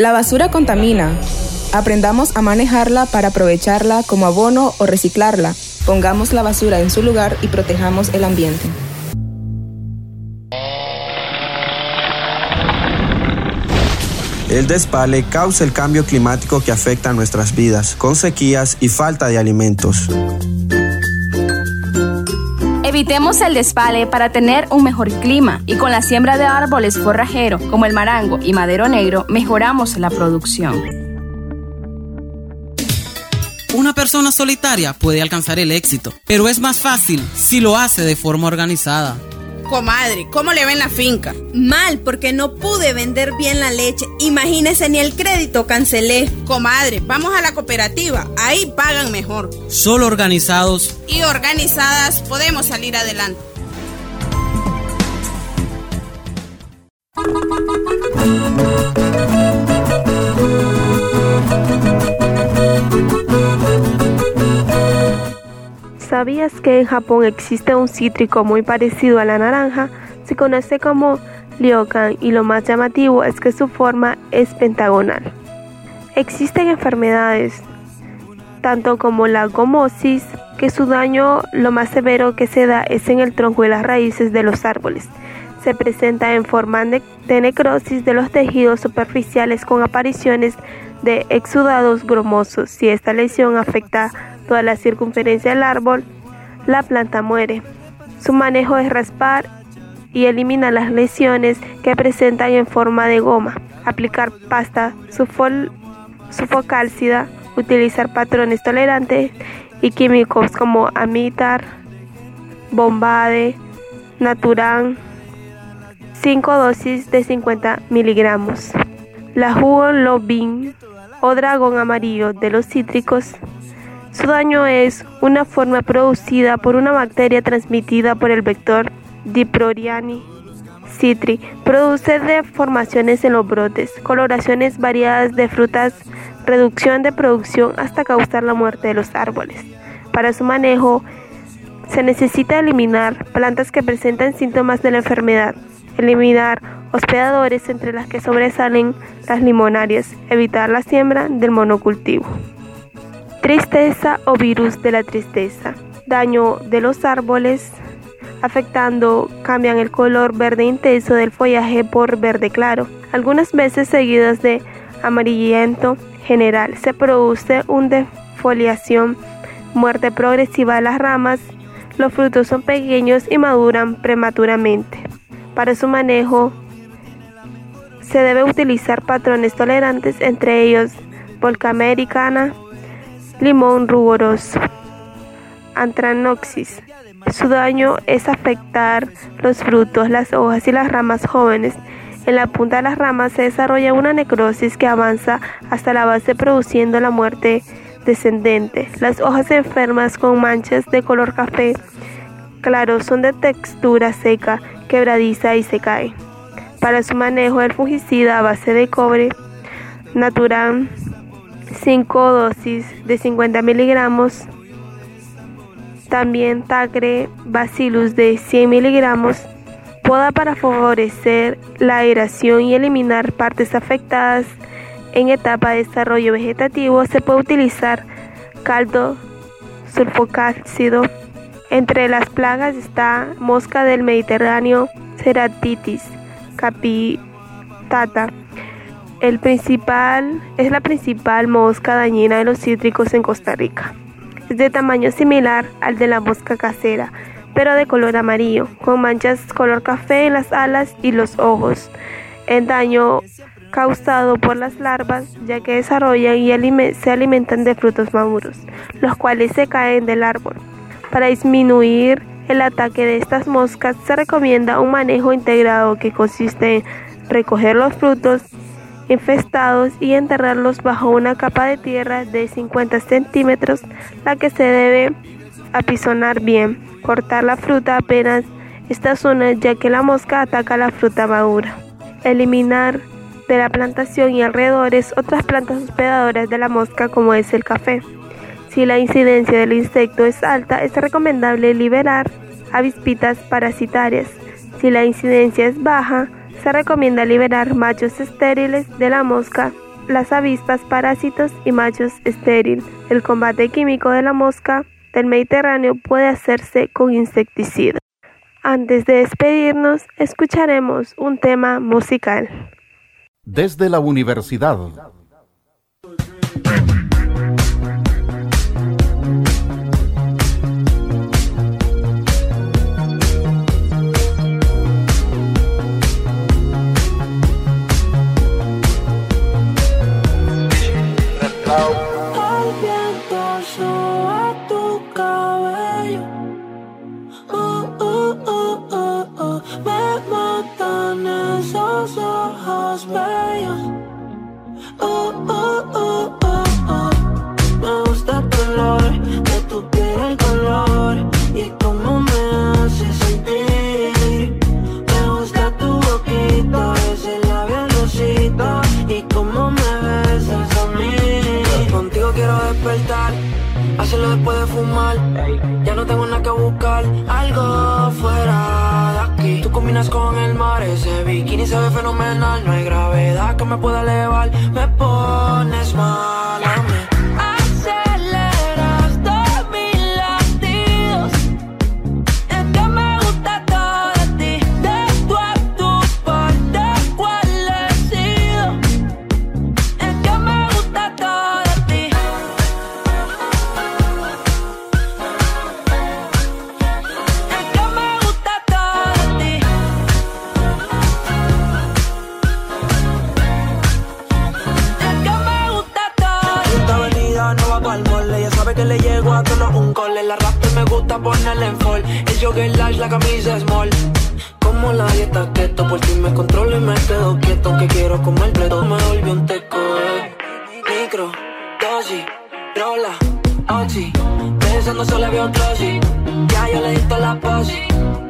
La 0.00 0.12
basura 0.12 0.50
contamina. 0.50 1.14
Aprendamos 1.74 2.34
a 2.34 2.40
manejarla 2.40 3.04
para 3.04 3.28
aprovecharla 3.28 4.02
como 4.02 4.24
abono 4.24 4.72
o 4.78 4.86
reciclarla. 4.86 5.54
Pongamos 5.84 6.32
la 6.32 6.40
basura 6.40 6.80
en 6.80 6.88
su 6.88 7.02
lugar 7.02 7.36
y 7.42 7.48
protejamos 7.48 8.08
el 8.14 8.24
ambiente. 8.24 8.64
El 14.48 14.66
despale 14.66 15.24
causa 15.24 15.64
el 15.64 15.74
cambio 15.74 16.06
climático 16.06 16.62
que 16.62 16.72
afecta 16.72 17.10
a 17.10 17.12
nuestras 17.12 17.54
vidas, 17.54 17.94
con 17.94 18.16
sequías 18.16 18.78
y 18.80 18.88
falta 18.88 19.28
de 19.28 19.36
alimentos. 19.36 20.08
Evitemos 22.90 23.40
el 23.40 23.54
despale 23.54 24.08
para 24.08 24.32
tener 24.32 24.66
un 24.72 24.82
mejor 24.82 25.12
clima 25.20 25.62
y 25.64 25.76
con 25.76 25.92
la 25.92 26.02
siembra 26.02 26.36
de 26.38 26.44
árboles 26.44 26.98
forrajeros 26.98 27.62
como 27.70 27.86
el 27.86 27.92
marango 27.92 28.40
y 28.42 28.52
madero 28.52 28.88
negro 28.88 29.26
mejoramos 29.28 29.96
la 29.96 30.10
producción. 30.10 30.82
Una 33.74 33.94
persona 33.94 34.32
solitaria 34.32 34.92
puede 34.92 35.22
alcanzar 35.22 35.60
el 35.60 35.70
éxito, 35.70 36.12
pero 36.26 36.48
es 36.48 36.58
más 36.58 36.80
fácil 36.80 37.24
si 37.32 37.60
lo 37.60 37.76
hace 37.76 38.02
de 38.02 38.16
forma 38.16 38.48
organizada. 38.48 39.16
Comadre, 39.70 40.26
¿cómo 40.32 40.52
le 40.52 40.66
ven 40.66 40.80
la 40.80 40.88
finca? 40.88 41.32
Mal, 41.54 42.00
porque 42.00 42.32
no 42.32 42.56
pude 42.56 42.92
vender 42.92 43.30
bien 43.38 43.60
la 43.60 43.70
leche. 43.70 44.04
Imagínese 44.18 44.88
ni 44.88 44.98
el 44.98 45.14
crédito 45.14 45.68
cancelé. 45.68 46.28
Comadre, 46.44 46.98
vamos 46.98 47.32
a 47.36 47.40
la 47.40 47.54
cooperativa. 47.54 48.28
Ahí 48.36 48.72
pagan 48.76 49.12
mejor. 49.12 49.48
Solo 49.68 50.08
organizados 50.08 50.96
Y 51.06 51.22
organizadas 51.22 52.20
podemos 52.22 52.66
salir 52.66 52.96
adelante. 52.96 53.38
¿Sabías 66.10 66.60
que 66.60 66.80
en 66.80 66.86
Japón 66.86 67.24
existe 67.24 67.72
un 67.76 67.86
cítrico 67.86 68.42
muy 68.42 68.62
parecido 68.62 69.20
a 69.20 69.24
la 69.24 69.38
naranja? 69.38 69.90
Se 70.24 70.34
conoce 70.34 70.80
como 70.80 71.20
ryokan 71.60 72.16
y 72.20 72.32
lo 72.32 72.42
más 72.42 72.64
llamativo 72.64 73.22
es 73.22 73.38
que 73.38 73.52
su 73.52 73.68
forma 73.68 74.18
es 74.32 74.52
pentagonal. 74.54 75.22
Existen 76.16 76.66
enfermedades, 76.66 77.62
tanto 78.60 78.98
como 78.98 79.28
la 79.28 79.46
gomosis, 79.46 80.24
que 80.58 80.68
su 80.68 80.86
daño 80.86 81.42
lo 81.52 81.70
más 81.70 81.90
severo 81.90 82.34
que 82.34 82.48
se 82.48 82.66
da 82.66 82.82
es 82.82 83.08
en 83.08 83.20
el 83.20 83.32
tronco 83.32 83.64
y 83.64 83.68
las 83.68 83.84
raíces 83.84 84.32
de 84.32 84.42
los 84.42 84.64
árboles. 84.64 85.08
Se 85.62 85.76
presenta 85.76 86.34
en 86.34 86.44
forma 86.44 86.84
de 86.86 87.40
necrosis 87.40 88.04
de 88.04 88.14
los 88.14 88.32
tejidos 88.32 88.80
superficiales 88.80 89.64
con 89.64 89.80
apariciones 89.80 90.56
de 91.02 91.24
exudados 91.28 92.04
gromosos. 92.04 92.68
Si 92.68 92.88
esta 92.88 93.12
lesión 93.12 93.56
afecta 93.56 94.10
toda 94.50 94.62
la 94.64 94.74
circunferencia 94.74 95.52
del 95.52 95.62
árbol, 95.62 96.02
la 96.66 96.82
planta 96.82 97.22
muere. 97.22 97.62
Su 98.18 98.32
manejo 98.32 98.78
es 98.78 98.88
raspar 98.90 99.48
y 100.12 100.24
eliminar 100.24 100.72
las 100.72 100.90
lesiones 100.90 101.56
que 101.84 101.94
presentan 101.94 102.50
en 102.50 102.66
forma 102.66 103.06
de 103.06 103.20
goma, 103.20 103.54
aplicar 103.84 104.32
pasta 104.48 104.92
sulfocálcida, 106.30 107.28
utilizar 107.56 108.12
patrones 108.12 108.60
tolerantes 108.64 109.30
y 109.82 109.92
químicos 109.92 110.50
como 110.50 110.90
amitar, 110.96 111.62
bombade, 112.72 113.54
naturan, 114.18 114.98
5 116.14 116.54
dosis 116.56 117.08
de 117.12 117.22
50 117.22 117.82
miligramos. 117.88 118.72
La 119.36 119.54
jugo 119.54 119.92
lobin 119.92 120.74
o 121.20 121.36
dragón 121.36 121.78
amarillo 121.78 122.32
de 122.32 122.50
los 122.50 122.66
cítricos. 122.66 123.36
Su 124.12 124.26
daño 124.26 124.66
es 124.66 125.04
una 125.20 125.44
forma 125.44 125.82
producida 125.82 126.56
por 126.56 126.76
una 126.76 126.92
bacteria 126.92 127.42
transmitida 127.42 128.14
por 128.14 128.30
el 128.30 128.42
vector 128.42 128.90
Diproriani 129.24 130.22
citri. 130.90 131.40
Produce 131.64 132.20
deformaciones 132.20 133.24
en 133.24 133.32
los 133.32 133.46
brotes, 133.46 133.90
coloraciones 134.02 134.78
variadas 134.78 135.32
de 135.32 135.48
frutas, 135.48 135.94
reducción 136.44 137.02
de 137.02 137.12
producción 137.12 137.72
hasta 137.78 138.04
causar 138.04 138.42
la 138.42 138.54
muerte 138.54 138.88
de 138.88 138.94
los 138.94 139.14
árboles. 139.14 139.64
Para 140.12 140.32
su 140.32 140.44
manejo 140.44 141.02
se 141.88 142.02
necesita 142.02 142.58
eliminar 142.58 143.24
plantas 143.26 143.72
que 143.72 143.82
presentan 143.82 144.34
síntomas 144.34 144.82
de 144.82 144.90
la 144.90 144.98
enfermedad, 144.98 145.54
eliminar 145.98 146.60
hospedadores 146.92 147.68
entre 147.68 147.92
las 147.92 148.06
que 148.06 148.20
sobresalen 148.20 148.94
las 149.28 149.40
limonarias, 149.42 150.14
evitar 150.28 150.70
la 150.70 150.82
siembra 150.82 151.28
del 151.28 151.50
monocultivo. 151.50 152.26
Tristeza 153.42 154.20
o 154.26 154.34
virus 154.34 154.80
de 154.82 154.92
la 154.92 155.02
tristeza. 155.02 155.74
Daño 156.06 156.56
de 156.56 156.80
los 156.80 157.04
árboles 157.04 157.72
afectando 158.42 159.30
cambian 159.42 159.78
el 159.78 159.90
color 159.90 160.36
verde 160.36 160.64
intenso 160.64 161.14
del 161.14 161.30
follaje 161.30 161.84
por 161.84 162.18
verde 162.18 162.50
claro. 162.50 162.86
Algunas 163.12 163.52
veces 163.52 163.88
seguidas 163.88 164.42
de 164.42 164.62
amarillento 165.02 165.96
general 166.24 166.76
se 166.76 166.94
produce 166.94 167.62
una 167.66 167.88
defoliación, 167.88 169.16
muerte 169.74 170.10
progresiva 170.10 170.76
de 170.76 170.82
las 170.82 170.98
ramas. 170.98 171.40
Los 171.98 172.12
frutos 172.12 172.46
son 172.46 172.62
pequeños 172.62 173.24
y 173.30 173.38
maduran 173.38 173.96
prematuramente. 173.96 174.98
Para 175.54 175.74
su 175.74 175.88
manejo 175.88 176.52
se 178.00 178.18
debe 178.18 178.44
utilizar 178.44 179.02
patrones 179.02 179.54
tolerantes, 179.54 180.16
entre 180.20 180.62
ellos 180.62 180.92
volca 181.40 181.70
americana, 181.70 182.52
limón 183.40 183.88
rugoroso, 183.88 184.60
antranoxis. 185.74 186.82
Su 187.32 187.48
daño 187.48 187.96
es 188.06 188.28
afectar 188.28 189.08
los 189.42 189.58
frutos, 189.58 190.08
las 190.08 190.32
hojas 190.32 190.66
y 190.68 190.72
las 190.72 190.88
ramas 190.88 191.26
jóvenes. 191.26 191.74
En 192.26 192.36
la 192.36 192.46
punta 192.46 192.76
de 192.76 192.82
las 192.82 192.98
ramas 192.98 193.32
se 193.32 193.42
desarrolla 193.42 193.92
una 193.92 194.12
necrosis 194.12 194.76
que 194.76 194.86
avanza 194.86 195.40
hasta 195.70 195.92
la 195.92 196.04
base 196.04 196.34
produciendo 196.34 197.00
la 197.00 197.10
muerte 197.10 197.62
descendente. 198.04 198.88
Las 199.00 199.20
hojas 199.20 199.50
enfermas 199.50 200.18
con 200.18 200.40
manchas 200.40 200.84
de 200.86 201.02
color 201.02 201.34
café 201.34 201.74
claro 202.60 203.02
son 203.02 203.22
de 203.22 203.32
textura 203.32 204.12
seca, 204.12 204.60
quebradiza 204.88 205.56
y 205.56 205.62
se 205.62 205.80
caen. 205.80 206.14
Para 206.80 207.02
su 207.02 207.14
manejo 207.14 207.60
el 207.60 207.72
fungicida 207.72 208.38
a 208.38 208.42
base 208.42 208.72
de 208.72 208.88
cobre, 208.88 209.30
Naturan 210.14 210.90
5 211.82 212.32
dosis 212.32 213.06
de 213.06 213.16
50 213.16 213.62
miligramos, 213.62 214.44
también 216.08 216.62
Tacre 216.62 217.28
Bacillus 217.44 218.14
de 218.16 218.36
100 218.36 218.68
miligramos, 218.68 219.38
poda 220.02 220.32
para 220.32 220.56
favorecer 220.56 221.58
la 221.78 221.98
aeración 221.98 222.62
y 222.62 222.74
eliminar 222.74 223.32
partes 223.32 223.74
afectadas 223.74 224.46
en 225.12 225.28
etapa 225.28 225.70
de 225.70 225.84
desarrollo 225.84 226.32
vegetativo, 226.32 227.04
se 227.06 227.20
puede 227.20 227.40
utilizar 227.40 228.04
caldo 228.62 229.16
sulfocálcido. 229.94 231.02
Entre 231.70 232.08
las 232.08 232.28
plagas 232.28 232.74
está 232.74 233.28
mosca 233.38 233.84
del 233.84 234.02
Mediterráneo, 234.02 234.88
ceratitis, 235.22 236.02
capitata. 236.56 238.30
El 239.20 239.38
principal 239.38 240.40
es 240.56 240.70
la 240.70 240.80
principal 240.80 241.46
mosca 241.46 241.94
dañina 241.94 242.38
de 242.38 242.44
los 242.44 242.58
cítricos 242.58 243.12
en 243.12 243.22
Costa 243.22 243.54
Rica. 243.54 243.94
Es 244.48 244.56
de 244.56 244.70
tamaño 244.70 245.12
similar 245.12 245.66
al 245.82 245.98
de 245.98 246.06
la 246.06 246.20
mosca 246.20 246.56
casera, 246.56 247.12
pero 247.54 247.74
de 247.74 247.84
color 247.84 248.16
amarillo, 248.16 248.66
con 248.82 249.02
manchas 249.02 249.40
color 249.52 249.82
café 249.82 250.24
en 250.24 250.32
las 250.32 250.54
alas 250.54 250.96
y 251.02 251.12
los 251.12 251.38
ojos. 251.38 251.90
El 252.46 252.66
daño 252.66 253.20
causado 253.70 254.36
por 254.36 254.56
las 254.56 254.80
larvas, 254.80 255.36
ya 255.46 255.60
que 255.60 255.74
desarrollan 255.74 256.36
y 256.38 256.94
se 256.94 257.10
alimentan 257.10 257.62
de 257.64 257.74
frutos 257.74 258.14
maduros, 258.14 258.56
los 259.02 259.16
cuales 259.16 259.52
se 259.52 259.66
caen 259.66 260.06
del 260.06 260.22
árbol. 260.22 260.54
Para 261.10 261.26
disminuir 261.26 262.22
el 262.48 262.62
ataque 262.62 263.04
de 263.04 263.18
estas 263.18 263.46
moscas 263.46 263.96
se 264.06 264.16
recomienda 264.16 264.80
un 264.80 264.90
manejo 264.90 265.34
integrado 265.34 265.96
que 265.96 266.10
consiste 266.10 266.76
en 266.76 266.84
recoger 267.28 267.76
los 267.76 267.94
frutos 267.94 268.42
infestados 269.10 269.92
y 270.00 270.14
enterrarlos 270.14 270.82
bajo 270.82 271.10
una 271.10 271.34
capa 271.34 271.66
de 271.66 271.76
tierra 271.76 272.24
de 272.24 272.46
50 272.46 273.00
centímetros, 273.00 273.82
la 274.24 274.36
que 274.36 274.50
se 274.50 274.62
debe 274.62 275.12
apisonar 275.72 276.40
bien, 276.40 276.78
cortar 277.02 277.44
la 277.44 277.56
fruta 277.56 277.96
apenas 277.96 278.44
esta 278.88 279.16
zona 279.16 279.52
ya 279.52 279.74
que 279.74 279.90
la 279.90 280.02
mosca 280.02 280.42
ataca 280.42 280.76
la 280.76 280.90
fruta 280.90 281.26
madura, 281.26 281.76
eliminar 282.24 283.00
de 283.48 283.58
la 283.58 283.68
plantación 283.68 284.30
y 284.30 284.42
alrededores 284.42 285.12
otras 285.16 285.44
plantas 285.44 285.82
hospedadoras 285.82 286.48
de 286.48 286.58
la 286.58 286.68
mosca 286.68 287.08
como 287.08 287.34
es 287.34 287.52
el 287.52 287.64
café. 287.64 288.02
Si 288.68 288.86
la 288.86 289.00
incidencia 289.00 289.58
del 289.58 289.72
insecto 289.72 290.24
es 290.24 290.44
alta, 290.44 290.84
es 290.84 290.94
recomendable 290.94 291.74
liberar 291.74 292.30
avispitas 292.72 293.38
parasitarias. 293.38 294.28
Si 294.80 294.90
la 294.90 295.04
incidencia 295.04 295.66
es 295.66 295.82
baja, 295.82 296.28
se 296.62 296.72
recomienda 296.72 297.24
liberar 297.24 297.74
machos 297.74 298.20
estériles 298.20 298.86
de 298.98 299.10
la 299.10 299.22
mosca, 299.22 299.72
las 300.08 300.32
avispas 300.32 300.80
parásitos 300.82 301.52
y 301.64 301.72
machos 301.72 302.12
estéril. 302.24 302.82
El 303.08 303.22
combate 303.22 303.68
químico 303.68 304.10
de 304.10 304.22
la 304.22 304.32
mosca 304.32 304.84
del 305.14 305.26
Mediterráneo 305.26 305.94
puede 305.94 306.28
hacerse 306.28 306.88
con 306.88 307.12
insecticida. 307.12 307.98
Antes 308.62 309.06
de 309.06 309.14
despedirnos, 309.14 310.02
escucharemos 310.18 311.14
un 311.16 311.38
tema 311.38 311.80
musical. 311.80 312.48
Desde 313.42 313.88
la 313.88 314.00
universidad. 314.00 314.78
Bikini 371.50 371.66
se 371.66 371.76
ve 371.76 371.90
fenomenal. 371.90 372.64
No 372.64 372.72
hay 372.72 372.84
gravedad 372.84 373.56
que 373.56 373.64
me 373.64 373.76
pueda 373.76 374.02
elevar, 374.02 374.50
me 374.72 374.86
pones 374.88 375.94
mal 375.94 376.29
va 407.80 407.90
pa'l 407.90 408.02
mole. 408.10 408.38
Ella 408.38 408.50
sabe 408.50 408.74
que 408.74 408.84
le 408.84 408.98
llego 408.98 409.32
a 409.32 409.42
todos 409.42 409.74
un 409.74 409.92
cole. 409.92 410.22
La 410.22 410.36
rap 410.36 410.54
me 410.74 410.84
gusta 410.84 411.18
ponerle 411.18 411.66
en 411.66 411.76
fall. 411.80 412.02
El 412.26 412.40
jogger 412.40 412.76
large, 412.76 412.98
la 412.98 413.08
camisa 413.08 413.60
small. 413.60 413.90
Como 414.60 414.92
la 414.92 415.06
dieta 415.06 415.48
keto, 415.52 415.88
por 415.88 416.00
ti 416.00 416.14
me 416.14 416.32
controlo 416.32 416.76
y 416.76 416.80
me 416.80 416.94
quedo 416.94 417.38
quieto. 417.40 417.76
Que 417.78 417.86
quiero 417.86 418.22
comer 418.22 418.52
pleto, 418.52 418.82
me 418.82 418.96
volvió 419.04 419.32
un 419.32 419.46
teco. 419.46 419.78
Micro, 420.88 421.32
dosis, 421.80 422.24
rola, 422.76 423.14
oxi. 423.82 424.12
Pensando 424.60 425.04
solo 425.04 425.26
había 425.26 425.44
un 425.44 425.52
trozi. 425.52 426.00
Ya 426.48 426.68
yo 426.72 426.80
le 426.80 426.90
di 426.92 427.02
la 427.08 427.38
posi. 427.40 428.29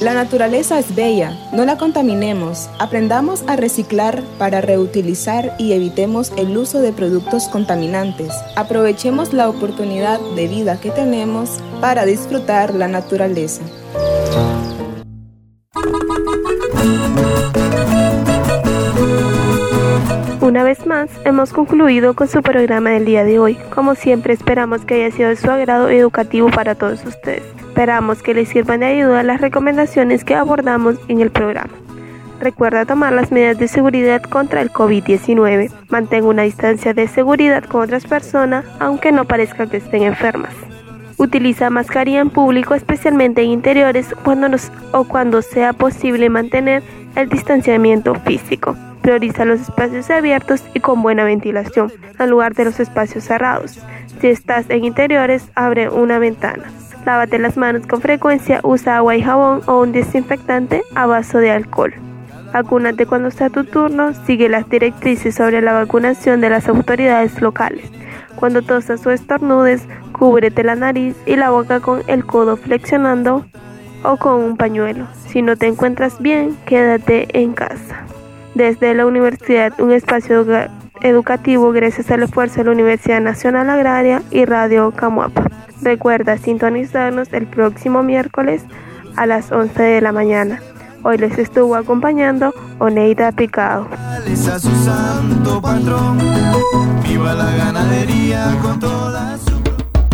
La 0.00 0.14
naturaleza 0.14 0.78
es 0.78 0.94
bella, 0.94 1.36
no 1.52 1.66
la 1.66 1.76
contaminemos, 1.76 2.70
aprendamos 2.78 3.44
a 3.46 3.56
reciclar 3.56 4.22
para 4.38 4.62
reutilizar 4.62 5.52
y 5.58 5.74
evitemos 5.74 6.32
el 6.38 6.56
uso 6.56 6.80
de 6.80 6.94
productos 6.94 7.48
contaminantes. 7.48 8.32
Aprovechemos 8.56 9.34
la 9.34 9.50
oportunidad 9.50 10.18
de 10.34 10.48
vida 10.48 10.80
que 10.80 10.90
tenemos 10.90 11.60
para 11.82 12.06
disfrutar 12.06 12.72
la 12.74 12.88
naturaleza. 12.88 13.60
Una 20.40 20.64
vez 20.64 20.86
más, 20.86 21.10
hemos 21.26 21.52
concluido 21.52 22.14
con 22.14 22.26
su 22.26 22.40
programa 22.40 22.88
del 22.92 23.04
día 23.04 23.24
de 23.24 23.38
hoy. 23.38 23.58
Como 23.74 23.94
siempre, 23.94 24.32
esperamos 24.32 24.80
que 24.86 24.94
haya 24.94 25.14
sido 25.14 25.28
de 25.28 25.36
su 25.36 25.50
agrado 25.50 25.90
educativo 25.90 26.48
para 26.50 26.74
todos 26.74 27.04
ustedes. 27.04 27.59
Esperamos 27.80 28.22
que 28.22 28.34
les 28.34 28.50
sirvan 28.50 28.80
de 28.80 28.86
ayuda 28.88 29.22
las 29.22 29.40
recomendaciones 29.40 30.22
que 30.22 30.34
abordamos 30.34 30.96
en 31.08 31.22
el 31.22 31.30
programa. 31.30 31.72
Recuerda 32.38 32.84
tomar 32.84 33.14
las 33.14 33.32
medidas 33.32 33.58
de 33.58 33.68
seguridad 33.68 34.20
contra 34.22 34.60
el 34.60 34.70
COVID-19. 34.70 35.70
Mantén 35.88 36.26
una 36.26 36.42
distancia 36.42 36.92
de 36.92 37.08
seguridad 37.08 37.64
con 37.64 37.80
otras 37.80 38.04
personas, 38.04 38.66
aunque 38.80 39.12
no 39.12 39.24
parezca 39.24 39.66
que 39.66 39.78
estén 39.78 40.02
enfermas. 40.02 40.52
Utiliza 41.16 41.70
mascarilla 41.70 42.20
en 42.20 42.28
público, 42.28 42.74
especialmente 42.74 43.40
en 43.40 43.48
interiores, 43.48 44.14
cuando 44.24 44.50
nos, 44.50 44.70
o 44.92 45.04
cuando 45.04 45.40
sea 45.40 45.72
posible 45.72 46.28
mantener 46.28 46.82
el 47.16 47.30
distanciamiento 47.30 48.14
físico. 48.14 48.76
Prioriza 49.00 49.46
los 49.46 49.58
espacios 49.58 50.10
abiertos 50.10 50.62
y 50.74 50.80
con 50.80 51.00
buena 51.00 51.24
ventilación, 51.24 51.90
en 52.18 52.28
lugar 52.28 52.52
de 52.52 52.66
los 52.66 52.78
espacios 52.78 53.24
cerrados. 53.24 53.80
Si 54.20 54.26
estás 54.26 54.68
en 54.68 54.84
interiores, 54.84 55.48
abre 55.54 55.88
una 55.88 56.18
ventana. 56.18 56.64
Lávate 57.04 57.38
las 57.38 57.56
manos 57.56 57.86
con 57.86 58.00
frecuencia, 58.00 58.60
usa 58.62 58.98
agua 58.98 59.16
y 59.16 59.22
jabón 59.22 59.62
o 59.66 59.80
un 59.80 59.92
desinfectante 59.92 60.82
a 60.94 61.06
vaso 61.06 61.38
de 61.38 61.50
alcohol. 61.50 61.94
Vacúnate 62.52 63.06
cuando 63.06 63.30
sea 63.30 63.48
tu 63.48 63.64
turno, 63.64 64.12
sigue 64.26 64.48
las 64.48 64.68
directrices 64.68 65.34
sobre 65.34 65.62
la 65.62 65.72
vacunación 65.72 66.40
de 66.40 66.50
las 66.50 66.68
autoridades 66.68 67.40
locales. 67.40 67.90
Cuando 68.36 68.62
tosas 68.62 69.06
o 69.06 69.10
estornudes, 69.10 69.82
cúbrete 70.12 70.64
la 70.64 70.74
nariz 70.74 71.16
y 71.26 71.36
la 71.36 71.50
boca 71.50 71.80
con 71.80 72.02
el 72.06 72.24
codo 72.26 72.56
flexionando 72.56 73.46
o 74.02 74.16
con 74.16 74.34
un 74.34 74.56
pañuelo. 74.56 75.06
Si 75.28 75.42
no 75.42 75.56
te 75.56 75.68
encuentras 75.68 76.20
bien, 76.20 76.56
quédate 76.66 77.28
en 77.38 77.52
casa. 77.52 78.04
Desde 78.54 78.94
la 78.94 79.06
universidad, 79.06 79.78
un 79.80 79.92
espacio 79.92 80.44
educativo 81.02 81.70
gracias 81.70 82.10
al 82.10 82.24
esfuerzo 82.24 82.56
de 82.56 82.64
la 82.64 82.72
Universidad 82.72 83.20
Nacional 83.20 83.70
Agraria 83.70 84.22
y 84.30 84.44
Radio 84.44 84.90
Camuapa. 84.90 85.44
Recuerda 85.82 86.36
sintonizarnos 86.36 87.32
el 87.32 87.46
próximo 87.46 88.02
miércoles 88.02 88.62
a 89.16 89.26
las 89.26 89.50
11 89.50 89.82
de 89.82 90.00
la 90.00 90.12
mañana. 90.12 90.60
Hoy 91.02 91.16
les 91.16 91.38
estuvo 91.38 91.74
acompañando 91.76 92.52
Oneida 92.78 93.32
Picado. 93.32 93.88